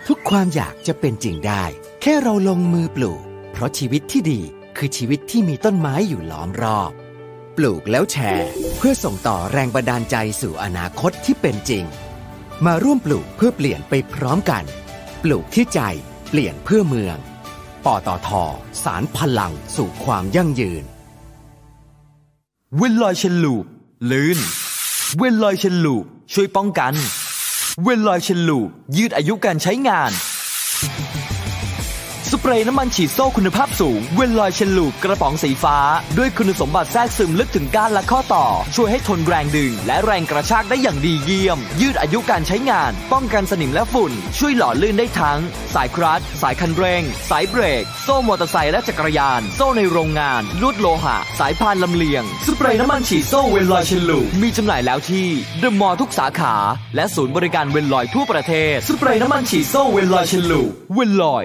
[0.07, 1.64] ทุกความอยากจะเป็นจริงได้
[2.03, 3.22] แค่เราลงมือปลูก
[3.53, 4.40] เพราะชีวิตที่ดี
[4.77, 6.92] คือชีวิตที่มีต้นไม้อยู่ล้อมรอบ
[7.57, 11.85] ปลูกแล้วแชร์ เพื่อส่งต่อแรงบันดาลใจสู่อนาคตที่เป็นจริง
[12.66, 14.64] มาร่วมปลูกเพื่อเปลี่ยนไปพร้อมกัน
[15.22, 15.81] ปลูกที่ใจ
[16.29, 17.16] เปลี่ยนเพื่อเมือง
[17.85, 18.29] ปตท
[18.85, 20.85] สารพลังสู่ความยั่งยืน
[22.79, 23.66] เวนลอย Chain Lube
[24.11, 24.40] ลื่น
[25.18, 26.92] เวนลอย Chain Lube ช่วยป้องกัน
[27.83, 30.11] เวนลอย Chain Lube ยืดอายุการใช้งาน
[32.44, 35.76] สเปรย์น้ำมันฉีดโซ่คุณภาพสูง เวนลอย Chain Lube กระป๋องสีฟ้า
[36.18, 45.40] ด้วยคุณสมบัติแทรกซึมลึกถึงก้านและข้อต่อ ช่วยให้ทนแรงดึง และแรงกระชากได้อย่างดีเยี่ยม ยืดอายุการใช้งาน ป้องกันสนิมและฝุ่น ช่วยหล่อลื่นได้ทั้ง
[45.74, 55.26] สายคลัตช์สายคันเร่ง สายเบรก โซ่มอเตอร์ไซค์และจักรยาน โซ่ในโรงงาน ลวดโลหะ สายพานลำเลียง สเปรย์น้ำมันฉีดโซ่เวนลอย Chain Lube มีจำหน่ายแล้วที่
[55.59, 56.55] เดอะมอลล์ทุกสาขา
[56.96, 61.44] และศูนย์บริการเวนลอยทั่วประเทศสเปรย์น้ำมันฉีดโซ่เวนลอย Chain Lube เวนลอย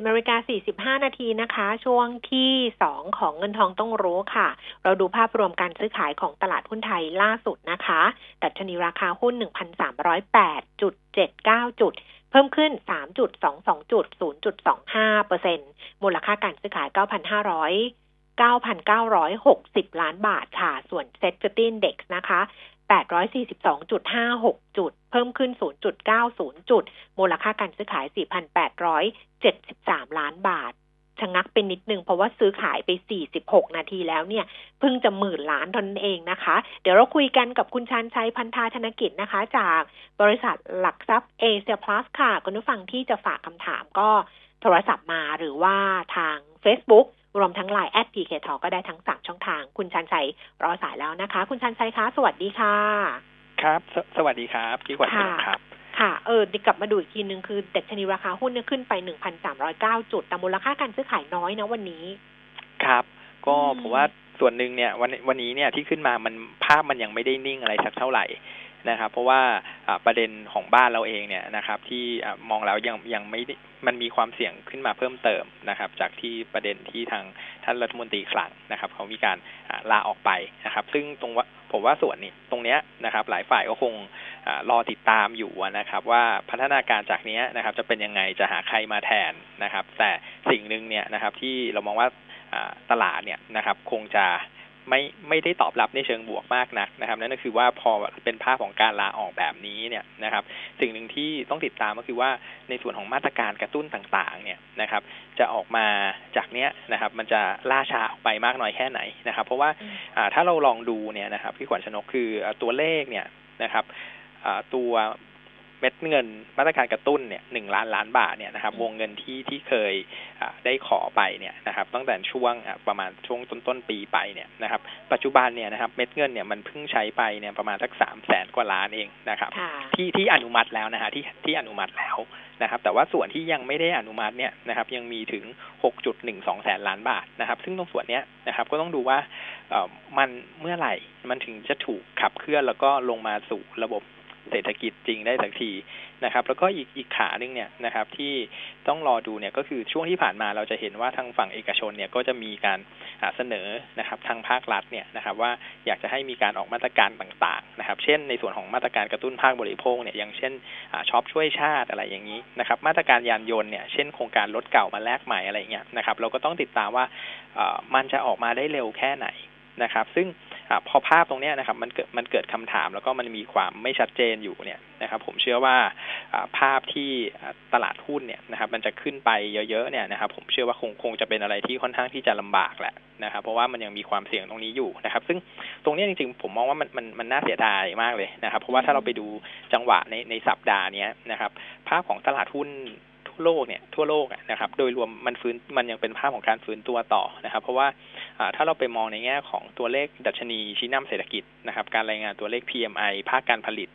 [0.00, 0.36] 10นาฬิกา
[0.96, 2.52] 45 นาทีนะคะ ช่วงที่
[2.86, 4.48] 2 ของเงินทองต้องรู้ค่ะ
[4.82, 8.00] เราดูภาพรวมการซื้อขายของตลาดหุ้นไทยล่าสุดนะคะ
[8.42, 11.92] ดัชนีราคาหุ้น 1,308.79 จุด
[12.30, 12.70] เพิ่มขึ้น
[13.30, 14.10] 3.22 จุด
[14.68, 15.70] 0.25เปอร์เซ็นต์
[16.02, 16.98] มูลค่าการซื้อขาย 9,500
[18.40, 22.40] 9,960 ล้านบาทค่ะ ส่วน SET Fifty Index นะคะ
[22.90, 26.84] 842.56 จุด เพิ่มขึ้น 0.90 จุด
[27.18, 28.06] มูลค่าการซื้อขาย
[29.32, 30.72] 4,873 ล้านบาท
[31.20, 32.90] ชะงักเป็นนิดนึงเพราะว่าซื้อขายไป
[33.32, 34.44] 46 นาทีแล้วเนี่ย
[34.80, 39.80] เพิ่งจะหมื่นล้านเท่านั้นเองนะคะ เดี๋ยวเราคุยกันกับคุณชันชัยพันธาธนกิจนะคะ จาก
[40.20, 44.08] บริษัทหลักทรัพย์เอเชียพลัสค่ะ คุณผู้ฟังที่จะฝากคำถามก็
[44.62, 45.76] โทรศัพท์มาหรือว่า
[46.16, 47.06] ทาง Facebook
[47.38, 50.26] รวมทั้งไลน์แอด PK Talk ก็ได้ทั้งสามช่องทาง คุณชันชัย
[50.62, 52.74] รอสายแล้วนะคะ คุณชันชัยคะ สวัสดีค่ะ
[53.62, 55.08] ครับสสวัสดีครับพี่ขวัญ
[55.46, 55.60] ครับ
[55.98, 62.04] ค่ะเออเดี๋ยวกลับมาดูอีกทีนึงคือดัชนีราคาหุ้นเนี่ยขึ้นไปหนึ่งพันสามร้อยเก้าจุด แต่มูลค่าการซื้อขายน้อยนะวันนี้
[62.84, 63.04] ครับ
[63.46, 64.04] ก็ผมว่า
[64.40, 68.24] ส่วนหนึ่งเนี่ยวันวันนี้เนี่ยที่ขึ้นมามันภาพมันยังไม่ได้นิ่งอะไรสักเท่าไหร่
[68.88, 69.40] นะครับ เพราะว่า
[70.06, 72.04] ประเด็นของบ้านเราเองเนี่ยนะครับ ที่
[72.50, 73.40] มองแล้วยังยังไม่
[73.86, 77.24] มันมีความเสี่ยงขึ้นมาเพิ่มเติมนะครับ จากที่ประเด็นที่ทาง
[77.64, 79.38] ท่านรัฐมนตรีคลังนะครับ เขามีการ
[79.90, 80.30] ลาออกไป
[80.64, 83.94] นะครับ ซึ่งตรงว่าผมว่าส่วนนี้ตรงเนี้ยนะครับ หลายฝ่ายก็คง
[84.46, 89.32] อรอติดตามอยู่นะครับ ว่าพัฒนาการจากนี้นะครับ จะเป็นยังไงจะหาใครมาแทน
[89.64, 90.10] นะครับ แต่
[90.50, 92.08] สิ่งหนึ่งเนี่ยนะครับ ที่เรามองว่า
[92.90, 94.26] ตลาดเนี่ยนะครับ คงจะ
[94.90, 97.90] ไม่ไม่ได้ตอบรับในเชิงบวกมากนักนะครับ นั่นก็คือว่าพอ
[98.24, 100.44] เป็นภาพของการลาออกแบบนี้เนี่ยนะครับ
[100.80, 102.30] สิ่งหนึ่งที่ต้องติดตามก็คือว่า
[102.68, 105.02] ในส่วนของมาตรการกระตุ้นต่างๆ เนี่ยนะครับ
[105.38, 105.86] จะออกมา
[106.36, 109.70] จากเนี้ยนะครับ มันจะล่าช้าออกไปมากน้อยแค่ไหนนะครับ เพราะว่า
[110.34, 112.28] ถ้าเราลองดูเนี่ยนะครับพี่ขวัญชนกคือ
[112.62, 113.26] ตัวเลขเนี่ย
[113.62, 113.84] นะครับ
[114.74, 114.90] ตัว
[115.80, 116.26] เม็ดเงิน
[116.58, 119.92] มาตรการกระตุ้นเนี่ยหนึ่งล้านล้านบาทเนี่ยนะครับ วงเงินที่ที่เคย
[120.64, 122.54] ได้ขอไปเนี่ยนะครับ ตั้งแต่ช่วง
[122.86, 124.80] ประมาณช่วงต้นต้นปีไปเนี่ยนะครับ
[125.12, 129.50] ปัจจุบันเนี่ยนะครับ เม็ดเงินเนี่ยมันเพิ่งใช้ไปเนี่ยประมาณสักสามแสนกว่าล้านเองนะครับ
[129.94, 132.18] ที่ที่อนุมัติแล้วนะฮะที่ที่อนุมัติแล้ว
[132.62, 135.44] นะครับ แต่ว่าส่วนที่ยังไม่ได้อนุมัติเนี่ยนะครับ ยังมีถึง
[136.04, 139.18] 6.12 แสนล้านบาทนะครับ ซึ่งตรงส่วนนี้นะครับ ก็ต้องดูว่า
[140.18, 140.28] มัน
[140.60, 140.94] เมื่อไหร่
[141.30, 144.02] มันถึงจะถูกขับเคลื่อนแล้วก็ลงมาสู่ระบบ
[144.50, 145.72] เศรษฐกิจจริงได้สักที
[146.24, 148.34] นะครับ แล้วก็อีกอีกขาหนึ่งเนี่ยนะครับ ที่
[148.88, 152.78] ต้องรอดูเนี่ยก็คือช่วงที่ผ่านมาเราจะเห็นว่าทางฝั่งเอกชนเนี่ยก็จะมีการ
[153.36, 153.68] เสนอ
[153.98, 155.50] นะครับ ทางภาครัฐเนี่ยนะครับ ว่า
[155.86, 160.52] อยากจะให้มีการออกมาตรการต่างๆนะครับ เช่น ในส่วนของมาตรการกระตุ้นภาคบริโภคเนี่ยอย่างเช่น
[161.10, 167.04] ช็อปช่วยชาติอะไรอย่างนี้นะครับ มาตรการยานยนต์เนี่ยเช่นโครงการรถเก่ามาแลกใหม่อะไรเงี้ยนะครับ เราก็ต้องติดตามว่า
[167.94, 169.28] มันจะออกมาได้เร็วแค่ไหน
[169.82, 170.26] นะครับ ซึ่ง
[170.88, 175.76] พอภาพตรงนี้นะครับมันเกิดมันเกิดคำถามแล้วก็มันมีความไม่ชัดเจนอยู่เนี่ยนะครับผมเชื่อว่า
[176.58, 177.10] ภาพที่
[177.74, 179.30] ตลาดหุ้นเนี่ยนะครับมันจะขึ้นไป
[179.70, 182.94] เยอะๆเนี่ยนะครับผมเชื่อว่าคงคงจะเป็นอะไรที่ค่อนข้างที่จะลำบากแหละ
[183.24, 185.38] นะครับเพราะว่ามันยังมีความเสี่ยงตรงนี้อยู่นะครับ ซึ่ง
[185.84, 189.26] ตรงนี้จริงๆ ผมมองว่ามันมันมันน่าเสียดายมากเลยนะครับ เพราะว่าถ้าเราไปดู
[189.72, 191.50] จังหวะในในสัปดาห์นี้นะครับ
[191.88, 192.70] ภาพของตลาดหุ้น
[193.44, 197.86] โลกเนี่ยทั่วโลกนะครับ โดยรวมมันฟื้นมันยังเป็นภาพของการฟื้นตัวต่อนะครับ เพราะว่า
[198.56, 203.88] ถ้าเราไปมองในแง่ของตัวเลขดัชนีชี้นำเศรษฐกิจนะครับ การรายงานตัวเลข PMI ภาคการผลิต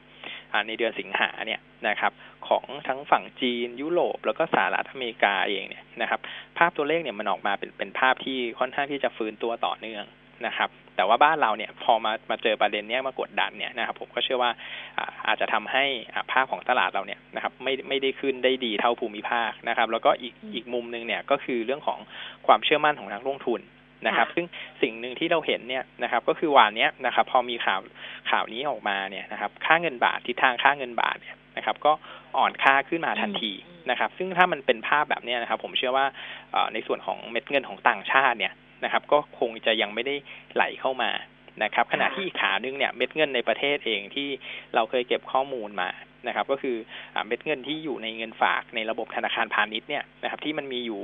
[0.67, 2.11] ในเดือนสิงหาเนี่ยนะครับ
[2.47, 6.19] ของทั้งฝั่งจีน ยุโรปแล้วก็สหรัฐอเมริกาเองเนี่ยนะครับ
[6.57, 10.05] ภาพตัวเลขเนี่ยมันออกมาเป็นเป็นภาพที่ค่อนข้างที่จะฟื้นตัวต่อเนื่อง
[10.47, 14.51] นะครับ แต่ว่าบ้านเราเนี่ยพอมามาเจอประเด็นเนี้ยมากดดันเนี่ยนะครับ ผมก็เชื่อว่า
[15.27, 15.85] อาจจะทำให้
[16.31, 21.99] ภาพของตลาดเราเนี่ยนะครับ ไม่ไม่ได้ขึ้นได้ดีเท่าภูมิภาคนะครับ แล้วก็อีกอีกมุมหนึ่งเนี่ยก็คือเรื่องของ
[22.47, 23.61] ความเชื่อมั่นของนักลงทุน
[24.07, 24.45] นะครับ ซึ่ง
[24.81, 27.79] สิ่งหนึ่งที่เราเห็นเนี่ยนะครับ ก็คือวันนี้นะครับ พอมีข่าว
[28.29, 31.91] ข่าวนี้ออกมาเนี่ยนะครับ ค่าเงินบาททิศทางค่าเงินบาทเนี่ยนะครับ ก็
[32.37, 33.51] อ่อนค่าขึ้นมาทันที
[33.89, 36.05] นะครับ ซึ่งถ้ามันเป็นภาพแบบนี้นะครับ ผมเชื่อว่า
[36.73, 38.53] ในส่วนของเม็ดเงินของต่างชาติเนี่ย
[38.83, 40.15] นะครับ ก็คงจะยังไม่ได้
[40.55, 41.11] ไหลเข้ามา
[41.63, 44.27] นะครับขณะที่อีกขานึงเนี่ยเม็ดเงินในประเทศเองที่
[44.75, 45.89] เราเคยเก็บข้อมูลมา
[46.27, 46.75] นะครับ ก็คือ
[47.27, 51.01] เม็ดเงินที่อยู่ในเงินฝากในระบบธนาคารพาณิชย์เนี่ยนะครับ ที่มันมีอยู่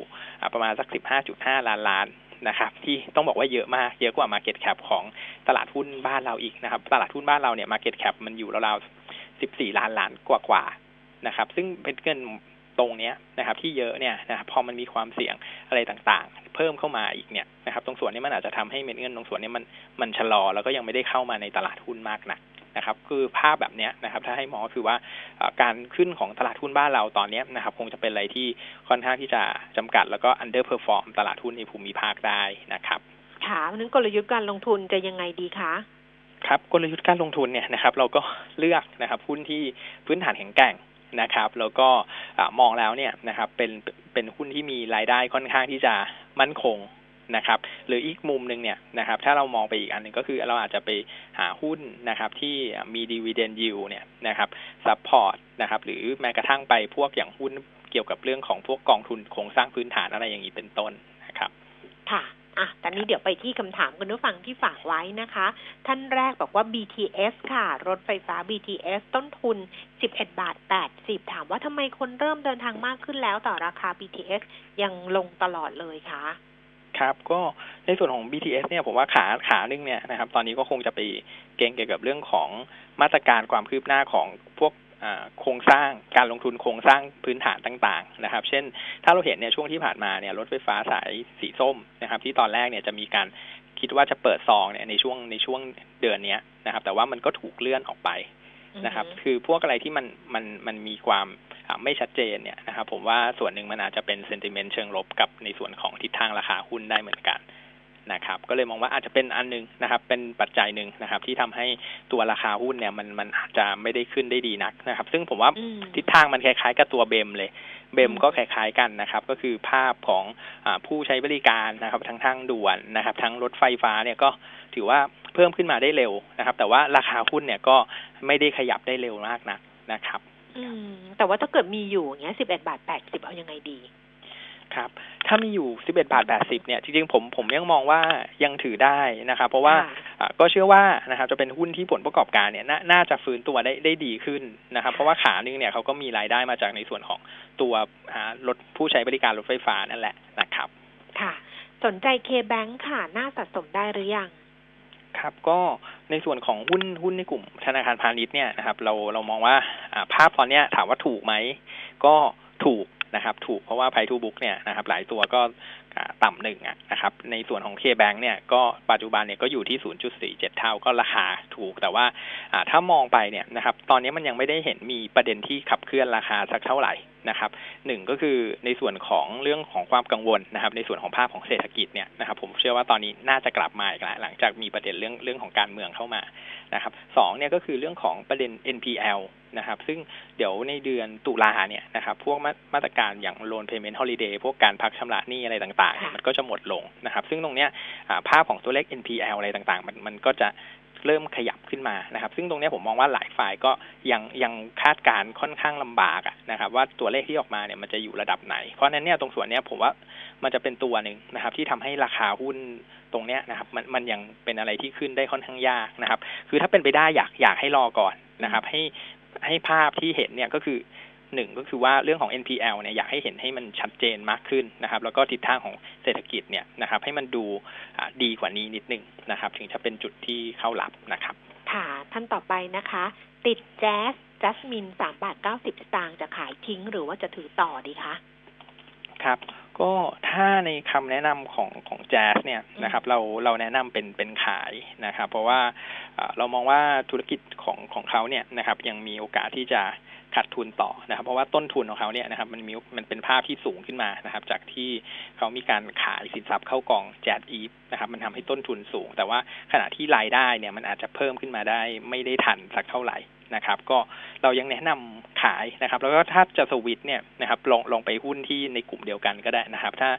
[0.53, 2.07] ประมาณสักสิบห้าจุดห้าล้านล้าน
[2.47, 5.03] นะครับ ที่ต้องบอกว่าเยอะมากเยอะกว่า Market Cap ของ
[5.47, 12.19] ตลาดหุ้นบ้านเราอีกนะครับ ตลาดหุ้นบ้านเราเนี่ย Market Cap มันอยู่ราวๆ 14 ล้านล้านกว่าๆนะครับ ซึ่งเป็นเงิน
[12.79, 15.35] ตรงเนี้ยนะครับ ที่เยอะเนี่ยนะครับพอมันมีความเสี่ยง
[15.69, 19.63] อะไรต่างๆ เพิ่มเข้ามาอีกเนี่ยนะครับ ตรงส่วนนี้มันอาจจะทำให้เม็ดเงินตรงส่วนนี้มัน
[20.01, 22.39] มันชะลอแล้วก็ยังไม่ได้เข้ามาในตลาดหุ้นมากนัก
[22.77, 24.95] นะครับคือภาพแบบนี้นะครับถ้าให้มองคือว่า
[25.61, 28.47] การขึ้นของตลาดหุ้นบ้านเราตอนนี้นะครับคงจะเป็นอะไรที่
[28.89, 29.41] ค่อนข้างที่จะ
[29.77, 32.43] จำกัดแล้วก็ underperform ตลาดหุ้นในภูมิภาคได้
[32.73, 32.99] นะครับ
[33.45, 35.73] ค่ะนั้นกลยุทธ์การลงทุนจะยังไงดีคะ
[36.47, 38.21] ครับกลยุทธ์การลงทุนเนี่ยนะครับ เราก็
[38.59, 39.61] เลือกนะครับหุ้นที่
[40.05, 40.75] พื้นฐานแข็งแกร่ง
[41.21, 41.87] นะครับ แล้วก็
[42.59, 43.71] มองแล้วเนี่ยนะครับเป็น
[44.13, 45.93] เป็นหุ้นที่มีรายได้ค่อนข้างที่จะ
[46.39, 46.77] มั่นคง
[47.35, 50.89] นะครับ หรืออีกมุมหนึ่งเนี่ยนะครับ ถ้าเรามองไปอีกอันหนึ่งก็คือเราอาจจะไป
[51.39, 51.79] หาหุ้น
[52.09, 52.55] นะครับ ที่
[52.93, 54.49] มีดีเวเดนยิวเนี่ยนะครับ
[54.85, 57.51] support นะครับ หรือแม้กระทั่งไปพวกอย่างหุ้น
[57.91, 60.91] เกี่ยวกับเรื่องของพวกกองทุนโครงสร้างพื้นฐานอะไรอย่างนี้เป็นต้น
[61.25, 61.51] นะครับ
[62.11, 62.23] ค่ะ
[62.59, 65.47] อะตอนนี้เดี๋ยวไปที่คำถามคุณผู้ฟังที่ฝากไว้นะคะ
[65.87, 69.57] ท่านแรกบอกว่า BTS ค่ะ รถไฟฟ้า BTS ต้นทุน
[69.99, 70.55] 11 บาท
[70.93, 74.41] 80 ถามว่าทำไมคนเริ่มเดินทางมากขึ้นแล้วต่อราคา BTS
[74.81, 76.23] ยังลงตลอดเลยคะ
[77.01, 77.41] ครับก็
[77.85, 80.99] ในส่วนของ BTS เนี่ยผมว่าขาขาหนึ่งเนี่ยนะครับตอนนี้ก็คงจะไป
[81.57, 82.49] เก่งเกี่ยวกับเรื่องของ
[83.01, 84.27] มาตรการความคืบหน้าของ
[84.59, 84.73] พวก
[85.39, 88.63] โครงสร้างการลงทุนโครงสร้างพื้นฐานต่างๆนะครับ เช่น
[89.03, 93.27] ถ้าเราเห็นเนี่ยช่วงที่ผ่านมาเนี่ยรถไฟฟ้าสายสีส้มนะครับ ที่ตอนแรกเนี่ยจะมีการ
[93.79, 95.59] คิดว่าจะเปิดซองเนี่ยในช่วงในช่วง
[96.01, 98.09] เดือนนี้นะครับ แต่ว่ามันก็ถูกเลื่อนออกไป
[98.85, 101.27] นะครับ คือพวกอะไรที่มันมันมันมีความ
[101.83, 107.39] ไม่ชัดเจนเนี่ยนะครับผมว่าส่วนหนึ่งมันอาจจะเป็นเซนติเมนต์เชิงลบกับในส่วนของทิศทางราคาหุ้นได้เหมือนกัน
[108.13, 111.65] นะครับก็เลยมองว่าอาจจะเป็นอันนึงนะครับ เป็นปัจจัยหนึ่งนะครับ ที่ทำให้
[112.11, 115.51] ตัวราคาหุ้นเนี่ยมันมันอาจจะไม่ได้ขึ้นได้ดีนักนะครับ ซึ่งผมว่า
[115.95, 117.49] ทิศทางมันคล้ายๆกับตัวเบมเลย
[117.93, 120.23] เบมก็คล้ายๆกันนะครับ ก็คือภาพของ
[120.65, 124.29] อผู้ใช้บริการนะครับ ทั้งทางด่วนนะครับ ทั้งรถไฟฟ้าเนี่ยก็
[124.75, 124.99] ถือว่า
[125.33, 127.75] เพิ่มขึ้นมาได้เร็วนะครับ แต่ว่าราคาหุ้นเนี่ยก็
[128.27, 129.59] ไม่ได้ขยับได้เร็วมากนัก
[129.93, 130.21] นะครับ
[130.57, 133.79] อืม แต่ว่าถ้าเกิดมีอยู่เงี้ยสิบเอ็ดบาทแปดสิบเอายังไงดี
[134.75, 134.91] ครับ
[135.27, 138.01] ถ้ามีอยู่11บาท80เนี่ยจริงๆผมผมยังมองว่า
[138.43, 138.99] ยังถือได้
[139.29, 139.75] นะครับ เพราะว่า
[140.39, 144.43] ก็เชื่อว่านะครับจะเป็นหุ้นที่ผลประกอบการเนี่ยน่าจะฟื้นตัวได้ได้ดีขึ้น
[144.75, 147.19] นะครับ เพราะว่าขานึงเนี่ยเขาก็มีรายได้มาจากในส่วนของ
[147.61, 147.73] ตัว
[148.47, 150.69] รถผู้ใช้บริการรถไฟฟ้านั่นแหละนะครับ
[151.19, 151.33] ค่ะ
[151.85, 154.29] สนใจเคแบงค่ะ น่าสะสมได้หรือยัง
[155.19, 155.59] ครับก็
[156.11, 159.55] ในส่วนของหุ้นหุ้นในกลุ่มธนาคารพาณิชย์เนี่ยนะครับเราเรามองว่า
[160.13, 161.33] ภาพตอนนี้ถามว่าถูกไหม
[162.05, 162.15] ก็
[162.65, 162.85] ถูก
[163.15, 165.41] นะครับ ถูกเพราะว่าไพทูบุ๊กเนี่ยนะครับ หลายตัวก็
[166.23, 166.59] ต่ำหนึ่ง
[166.91, 169.77] นะครับ ในส่วนของเคแบงเนี่ยก็ปัจจุบันเนี่ยก็อยู่ที่
[170.17, 172.05] 0.47 เท่าก็ราคาถูกแต่ว่า
[172.69, 176.93] ถ้ามองไปเนี่ยนะครับ ตอนนี้มันยังไม่ได้เห็นมีประเด็นที่ขับเคลื่อนราคาสักเท่าไหร่
[177.29, 177.51] นะครับ
[177.87, 186.21] หนึ่งก็คือในส่วนของเรื่องของความกังวลนะครับ ในส่วนของภาพของเศรษฐกิจเนี่ยนะครับ ผมเชื่อว่าตอนนี้น่าจะกลับมาอีกแล้วหลังจากมีประเด็นเรื่องเรื่องของการเมืองเข้ามา
[186.73, 189.19] นะครับสองเนี่ยก็คือเรื่องของประเด็น NPL
[189.57, 189.99] นะครับ ซึ่ง
[190.37, 192.37] เดี๋ยวในเดือนตุลาเนี่ยนะครับ พวก
[192.73, 197.69] มาตรการอย่าง loan payment holiday พวกการพักชำระหนี้อะไรต่างๆ มันก็จะหมดลงนะครับ ซึ่งตรงเนี้ย
[198.29, 200.49] ภาพของตัวเลข NPL อะไรต่างๆ มันมันก็จะ
[201.07, 203.71] เริ่มขยับขึ้นมานะครับ ซึ่งตรงนี้ผมมองว่าหลายฝ่ายก็
[204.11, 206.21] ยังยังคาดการค่อนข้างลำบาก
[206.51, 209.91] นะครับ ว่าตัวเลขที่ออกมาเนี่ยมันจะอยู่ระดับไหน เพราะนั้นเนี่ยตรงส่วนนี้ผมว่า
[210.43, 212.57] มันจะเป็นตัวหนึ่งนะครับ ที่ทำให้ราคาหุ้น
[213.13, 218.81] ตรงเนี้ยนะครับ มันมันยังเป็นอะไรที่ขึ้นได้ค่อนข้างยากนะครับ คือถ้าเป็นไปได้อยากอยากให้รอก่อนนะครับ ให้
[219.45, 220.77] ให้ภาพที่เห็นเนี่ยก็คือ
[221.35, 227.45] หนึ่งก็คือว่าเรื่องของ NPL เนี่ยอยากให้เห็นให้มันชัดเจนมากขึ้นนะครับ แล้วก็ทิศทางของเศรษฐกิจเนี่ยนะครับ ให้มันดู
[228.23, 231.35] ดีกว่านี้นิดนึงนะครับ ถึงจะเป็นจุดที่เข้าหลับนะครับ
[231.71, 233.03] ค่ะ ท่านต่อไปนะคะ
[233.45, 234.13] ติดแจ๊ส
[234.43, 238.13] จัสมินสามบาทเก้าสิบสตางค์จะขายทิ้งหรือว่าจะถือต่อดีคะ
[239.23, 239.37] ครับ
[239.79, 239.91] ก็
[240.29, 244.73] ถ้าในคำแนะนำของของแจ๊สเนี่ยนะครับเราเราแนะนำเป็นเป็นขาย
[245.05, 245.59] นะครับ เพราะว่า
[246.37, 249.81] เรามองว่าธุรกิจของของเขาเนี่ยนะครับ ยังมีโอกาสที่จะ
[250.35, 254.89] ขาดทุนต่อนะครับ เพราะว่าต้นทุนของเขาเนี่ยนะครับมันมีมันเป็นภาพที่สูงขึ้นมานะครับ จากที่
[255.37, 259.39] เขามีการขายสินทรัพย์เข้ากองแจดอีฟนะครับ มันทำให้ต้นทุนสูง แต่ว่า
[259.71, 263.19] ขณะที่รายได้เนี่ยมันอาจจะเพิ่มขึ้นมาได้ไม่ได้ทันสักเท่าไหร่
[263.55, 263.97] นะครับ ก็
[264.43, 270.09] เรายังแนะนำขายนะครับ แล้วก็ถ้าจะสวิตเนี่ยนะครับลองลองไปหุ้นที่ในกลุ่มเดียวกันก็ได้นะครับ ถ้า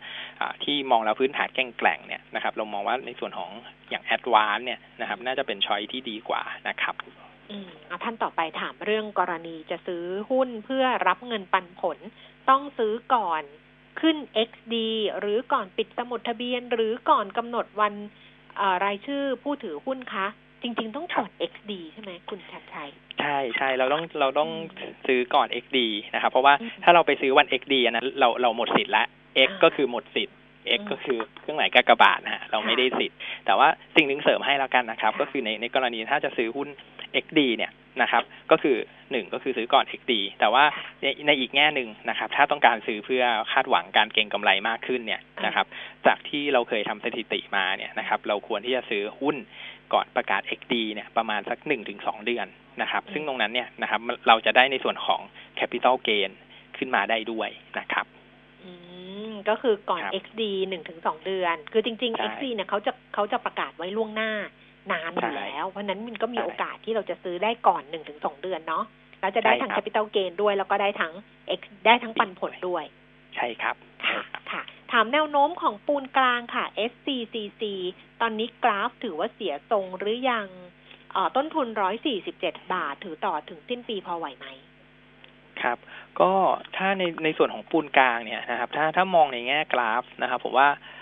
[0.64, 3.50] ที่มองแล้วพื้นฐานแก่งแกล่งเนี่ยนะครับ เรามองว่าในส่วนของ
[3.90, 6.94] อย่างแอดวานเนี่ยนะครับ น่าจะเป็นช้อยที่ดีกว่านะครับ
[7.52, 7.68] อืม
[8.04, 11.98] ท่านต่อไปถามเรื่องกรณีจะซื้อหุ้นเพื่อรับเงินปันผล
[12.48, 13.42] ต้องซื้อก่อน
[14.00, 14.16] ขึ้น
[14.48, 14.74] XD
[15.20, 17.94] หรือก่อนปิดสมุดทะเบียน หรือก่อนกำหนดวัน
[18.84, 20.26] รายชื่อผู้ถือหุ้นคะ
[20.62, 22.90] จริง ๆ ต้องก่อน XD ใช่ไหมคุณชัดชัย
[23.20, 24.50] ใช่ใช่เราต้องเราต้อง
[25.06, 25.78] ซื้อก่อน XD
[26.14, 29.06] นะครับเพราะว่าถ้าเราไปซื้อวัน XD อันนั้นเราเราหมดสิทธิ์แล้ว
[29.48, 30.36] X ก็คือหมดสิทธิ์
[30.78, 36.68] X ก็คือเครื่องหมายกากบาทนะฮะเราไม่ได้สิทธิ์ แต่ว่าสิ่งหนึ่งเสริมให้แล้วกันนะครับ ก็คือในในกรณีถ้าจะซื้อหุ้น
[37.24, 38.76] XD เนี่ยนะครับก็คือ
[39.10, 40.64] หนึ่งก็คือซื้อก่อน XD แต่ว่า
[41.02, 45.66] ในในอีกแง่หนึ่งนะครับ ถ้าต้องการซื้อเพื่อคาดหวังการเก็งกำไรมากขึ้นเนี่ยนะครับ
[46.06, 49.36] จากที่เราเคยทำสถิติมาเนี่ยนะครับ เราควรที่จะซื้อหุ้น
[49.92, 52.46] ก่อนประกาศ XD เนี่ยประมาณสักหนึ่งถึงสองเดือน
[52.82, 55.20] นะครับ ซึ่งตรงนั้นเนี่ยนะครับ เราจะได้ในส่วนของ
[55.58, 56.30] capital gain
[56.76, 57.48] ขึ้นมาได้ด้วย
[57.78, 58.06] นะครับ
[59.48, 64.32] ก็คือก่อน XD หนึ่งถึงสองเดือน คือจริง ๆ XD เนี่ยเขาจะเขาจะประกาศไว้ล่วงหน้า
[64.90, 68.84] นานอยู่แล้ว เพราะนั้นมันก็มีโอกาสที่เราจะซื้อได้ก่อนหนึ่งถึงสองเดือนเนาะ
[69.20, 71.12] แล้วจะได้ใช่ทั้งครับ capital gain ด้วย แล้วก็ได้ทั้ง
[71.58, 72.84] X ได้ทั้งปันผลด้วย
[73.34, 73.76] ใช่ครับ
[74.08, 74.62] ค่ะค่ะ
[74.92, 77.62] ถามแนวโน้มของปูนกลางค่ะ SCCC
[78.20, 80.48] ตอนนี้กราฟถือว่าเสียทรงหรือยัง
[81.12, 81.66] เอ่อต้นทุน
[82.20, 84.46] 147บาท ถือต่อถึงสิ้นปีพอไหวไหม
[85.62, 85.78] ครับ
[86.20, 86.32] ก็
[86.76, 91.01] ถ้าในในส่วนของปูนกลางเนี่ยนะครับ ถ้าถ้ามองในแง่กราฟนะครับผมว่าเอ่อ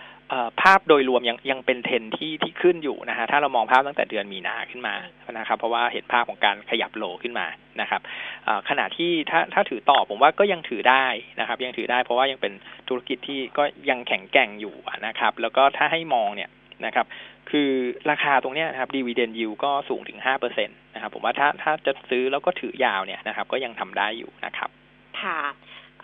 [0.63, 4.95] ภาพโดยรวมยังยังเป็นเทรนที่ที่ขึ้นอยู่นะฮะถ้าเรามองภาพตั้งแต่เดือนมีนาขึ้นมา
[5.39, 7.47] นะครับ เพราะว่าเห็นภาพของการขยับโลขึ้นมา
[7.81, 8.01] นะครับ
[8.69, 11.07] ขณะที่ถ้าถ้าถือต่อผมว่าก็ยังถือได้
[11.41, 12.53] นะครับ ยังถือได้เพราะว่ายังเป็น
[12.89, 14.75] ธุรกิจที่ก็ยังแข็งแกร่งอยู่
[15.07, 16.51] นะครับ แล้วก็ถ้าให้มองเนี่ย
[16.87, 17.07] นะครับ
[17.51, 17.71] คือ
[18.11, 24.71] ราคาตรงนี้นะครับดีวเดนยิวก็สูงถึงห้าเปอร์เซ็นตนะครับผมว่าถ้าถ้าจะซื้อแล้วก็ถือยาวเนี่ยนะครับ ก็ยังทำได้อยู่นะครับ
[25.23, 25.41] ค่ะ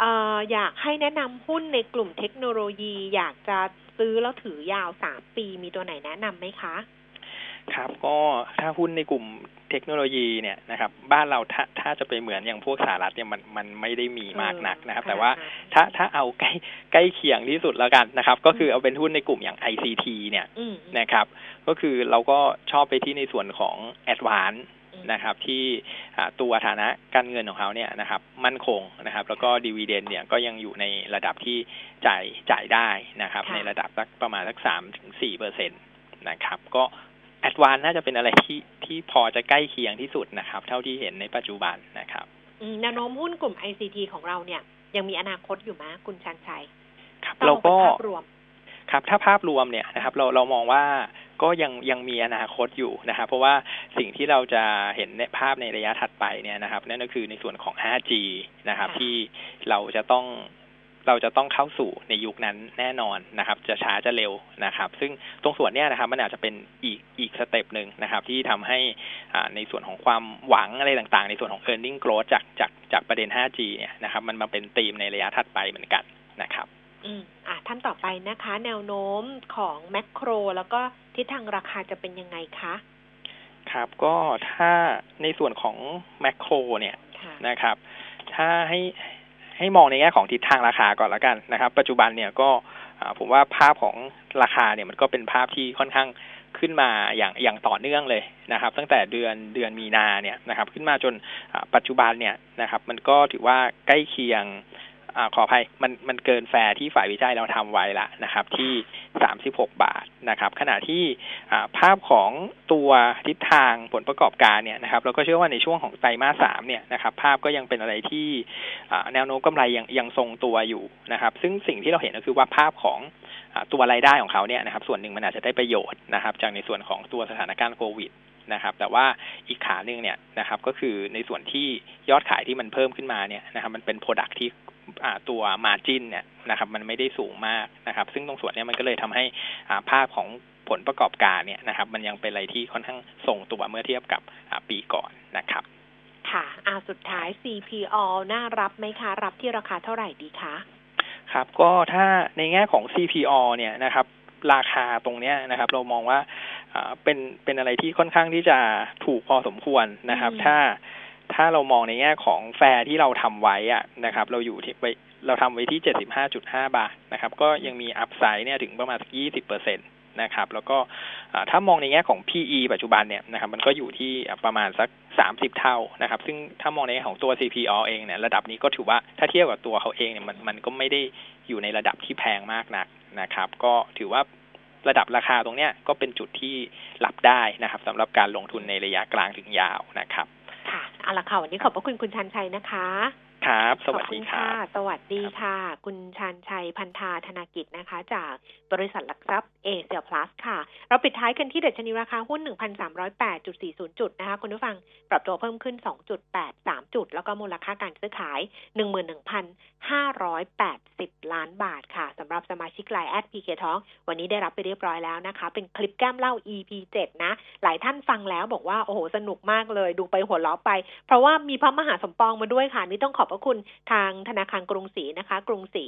[0.03, 0.05] อ
[0.35, 3.59] ออยากให้แนะนำหุ้นในกลุ่มเทคโนโลยีอยากจะ
[3.99, 6.75] ซื้อแล้วถือยาวสามปีมีตัวไหนแนะนำไหมคะ
[7.75, 8.17] ครับก็
[8.59, 9.25] ถ้าหุ้นในกลุ่ม
[9.71, 16.53] เทคโนโลยีเนี่ยนะครับ บ้านเราถ้าถ้าจะไปเหมือนอย่างพวกสหรัฐเนี่ยมันมันไม่ได้มีมากนักนะครับเออแต่ว่าค่ะถ้าถ้าเอาใกล้
[16.93, 21.27] ใกล้เคียงที่สุดแล้วกันนะครับ ก็คือเอาเป็นหุ้นในกลุ่มอย่าง ICT เนี่ยอืมนะครับ
[21.67, 22.39] ก็คือเราก็
[22.73, 23.77] ชอบไปที่ในส่วนของ
[24.13, 25.63] a d v a n c e อืม นะครับ ที่
[26.17, 30.85] อ่าตัวฐานะการเงินของเขาเนี่ยนะครับ มั่นคงนะครับ แล้วก็ดีว d เดนเนี่ยก็ยังอยู่ใน
[31.15, 31.59] ระดับที่
[32.07, 32.89] จ่ายจ่ายได้
[33.23, 35.77] นะครับค่ะในระดับสักประมาณสักสามถึงสี่เปอร์เซ็นต
[36.29, 36.83] นะครับ ก็
[37.41, 42.27] แอดวานน่าจะเป็นอะไรที่ที่พอจะใกล้เคียงที่สุดนะครับ เท่าที่เห็นในปัจจุบันนะครับ
[42.61, 44.61] อืมแนวโน้มหุ้นกลุ่ม ICT ของเราเนี่ย
[44.97, 46.63] ยังมีอนาคตอยู่ไหมคุณชันชัย
[47.25, 48.23] ครับต้องเราเป็นก็ภาพรวม
[48.91, 50.83] ครับ ถ้าภาพรวมเนี่ยนะครับ เราเรามองว่า
[51.43, 53.55] ก็ยังยังมีอนาคตอยู่นะครับเพราะว่า
[53.99, 54.62] สิ่งที่เราจะ
[54.97, 58.12] เห็นในภาพในระยะถัดไปเนี่ยนะครับ นั่นก็คือในส่วนของ 5G
[58.68, 59.14] นะครับค่ะที่
[59.68, 60.26] เราจะต้อง
[61.07, 64.32] เราจะต้องเข้าสู่ในยุคนั้นแน่นอนนะครับ จะช้าจะเร็ว
[64.64, 65.12] นะครับ ซึ่ง
[65.43, 68.78] ตรงส่วนเนี้ยนะครับ มันอาจจะเป็นอีกอีกสเต็ปหนึ่งนะครับ ที่ทำให้
[69.34, 76.05] อ่าในส่วนของความหวังอะไรต่างๆ ในส่วนของ e a r n i n g growth จากจากจากประเด็น 5G เนี่ยนะครับ มันมาเป็นธีมในระยะถัดไปเหมือนกัน
[76.43, 76.66] นะครับ
[77.05, 79.23] อืมอะท่านต่อไปนะคะ แนวโน้ม
[79.57, 80.81] ของแมคโคร แล้วก็
[81.15, 82.75] ทิศทางราคาจะเป็นยังไงคะ
[83.73, 84.15] ครับก็
[84.53, 84.71] ถ้า
[85.23, 85.77] ในส่วนของ
[86.21, 87.77] แมคโครเนี่ยค่ะนะครับ
[88.35, 88.81] ถ้าให้
[89.59, 92.51] ให้มองในแง่ของทิศทางราคาก่อนแล้วกันนะครับ ปัจจุบันเนี่ยก็
[93.01, 93.97] อ่าผมว่าภาพของ
[94.43, 96.09] ราคาเนี่ยมันก็เป็นภาพที่ค่อนข้าง
[96.59, 98.23] ขึ้นมาอย่างอย่างต่อเนื่องเลย
[98.53, 101.15] นะครับ ตั้งแต่เดือนเดือนมีนาเนี่ยนะครับ ขึ้นมาจน
[101.53, 104.45] อ่าปัจจุบันเนี่ยนะครับ มันก็ถือว่าใกล้เคียง
[105.17, 108.73] อขออภัยมันมันเกินแฟร์ที่ฝ่ายวิจัยเราทำไว้ละนะครับ ที่
[109.27, 111.05] 36บาทนะครับ ขณะที่
[111.79, 112.31] ภาพของ
[112.73, 112.89] ตัว
[113.27, 118.29] ทิศทางผลประกอบการเนี่ยนะครับ เราก็เชื่อว่าในช่วงของไตรมาสสามเนี่ยนะครับ ภาพก็ยังเป็นอะไรที่
[119.14, 122.99] แนวโน้มกำไรยังยังทรงตัวอยู่นะครับ ซึ่งสิ่งที่เราเห็นก็คือว่าภาพของ
[123.55, 128.11] อตัวรายได้ของเขาเนี่ยนะครับ ส่วนหนึ่งมันอาจจะได้ประโยชน์นะครับ จากในส่วนของตัวสถานการณ์โควิด
[128.53, 129.05] นะครับแต่ว่า
[129.49, 131.67] อีกขาหนึ่งเนี่ยนะครับก็คือในส่วนที่
[132.11, 134.49] ยอดขายที่มันเพิ่มขึ้นมาเนี่ยนะครับมันเป็นโปรดักที่
[135.28, 139.24] ตัวมาจินเนี่ยนะครับมันไม่ได้สูงมากนะครับ ซึ่งตรงส่วนเนี้ยมันก็เลยทำให้
[139.68, 140.28] อ่าภาพของ
[140.68, 145.64] ผลประกอบการเนี่ยนะครับ มันยังเป็นอะไรที่ค่อนข้างทรงตัวเมื่อเทียบกับอ่าปีก่อนนะครับ
[146.30, 150.55] ค่ะอ่าสุดท้าย CPO น่ารับไหมคะ รับที่ราคาเท่าไหร่ดีคะ
[151.32, 152.05] ครับก็ถ้า
[152.37, 154.07] ในแง่ของ CPO เนี่ยนะครับ
[154.53, 156.18] ราคาตรงเนี้ยนะครับ เรามองว่า
[156.74, 158.59] อ่าเป็นเป็นอะไรที่ค่อนข้างที่จะ
[159.05, 160.57] ถูกพอสมควรนะครับอืมถ้า
[161.37, 164.91] ถ้าเรามองในแง่ของแฟร์ที่เราทำไว้อะนะครับ เราอยู่ที่ไว้
[165.26, 169.82] เราทำไว้ที่75.5บห้าจุดห้าบาทนะครับ ก็ยังมีอัพไซด์เนี่ยถึงประมาณสัก20เปอร์เซ็นต
[170.22, 170.78] นะครับ แล้วก็
[171.51, 174.12] ถ้ามองในแง่ของ PE ปัจจุบันเนี่ยนะครับ มันก็อยู่ที่
[174.45, 174.89] ประมาณสัก
[175.24, 181.01] 30เท่านะครับ ซึ่งถ้ามองในแง่ของตัว CPO เองเนี่ยระดับนี้ก็ถือว่าถ้าเทียบกับตัวเขาเองเนี่ยมันมันก็ไม่ได้
[181.49, 182.87] อยู่ในระดับที่แพงมากนัก
[183.20, 184.20] นะครับ ก็ถือว่า
[184.89, 186.57] ระดับราคาตรงเนี้ยก็เป็นจุดที่
[187.05, 190.26] รับได้นะครับสำหรับการลงทุนในระยะกลางถึงยาวนะครับ
[191.07, 192.87] เอาละค่ะวันนี้ขอบพระคุณคุณชันชัยนะคะ
[193.47, 198.33] ครับ สวัสขอบดีณครับะสวัสดีค่ะ คุณชันชัยพันธาธนากิจนะคะ จาก
[198.73, 200.59] บริษัทหลักทรัพย์ เอเชียพลัสค่ะ
[200.89, 202.41] เราปิดท้ายกันที่ดัชนีราคาหุ้น
[203.21, 204.77] 1,308.40 จุดนะคะ คุณผู้ฟัง
[205.11, 205.77] ปรับตัวเพิ่มขึ้น
[206.35, 208.41] 2.83 จุด แล้วก็มูลค่าการซื้อขาย
[209.27, 220.71] 11,580 ล้านบาทค่ะสำหรับสมาชิกไลน์แอด PK Talkวันนี้ได้รับไปเรียบร้อยแล้วนะคะ เป็นคลิปแก้มเล่า EP 7 นะ หลายท่านฟังแล้วบอกว่า โอ้โห สนุกมากเลย ดูไปหัวเราะไป
[221.07, 223.59] เพราะว่ามีพระมหาสมปองมาด้วยค่ะ นี่ต้องขอบพระคุณ
[223.93, 225.87] ทางธนาคารกรุงศรีนะคะ กรุงศรี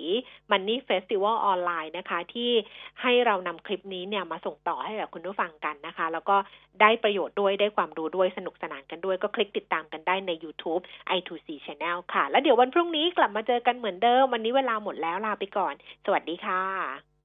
[0.51, 2.51] มันนี่เฟสติวัลออนไลน์นะคะที่
[3.03, 6.37] ให้เรานำคลิปนี้เนี่ยมาส่งต่อให้กับคุณผู้ฟังกันนะคะ แล้วก็
[6.81, 10.83] ได้ประโยชน์ด้วยได้ความรู้ด้วยสนุกสนานกันด้วย ก็คลิกติดตามกันได้ใน YouTube
[11.17, 17.18] i2c Channel ค่ะ แล้วเดี๋ยววันพรุ่งนี้กลับมาเจอกันเหมือนเดิม วันนี้เวลาหมดแล้วลาไปก่อน สวัสดีค่ะ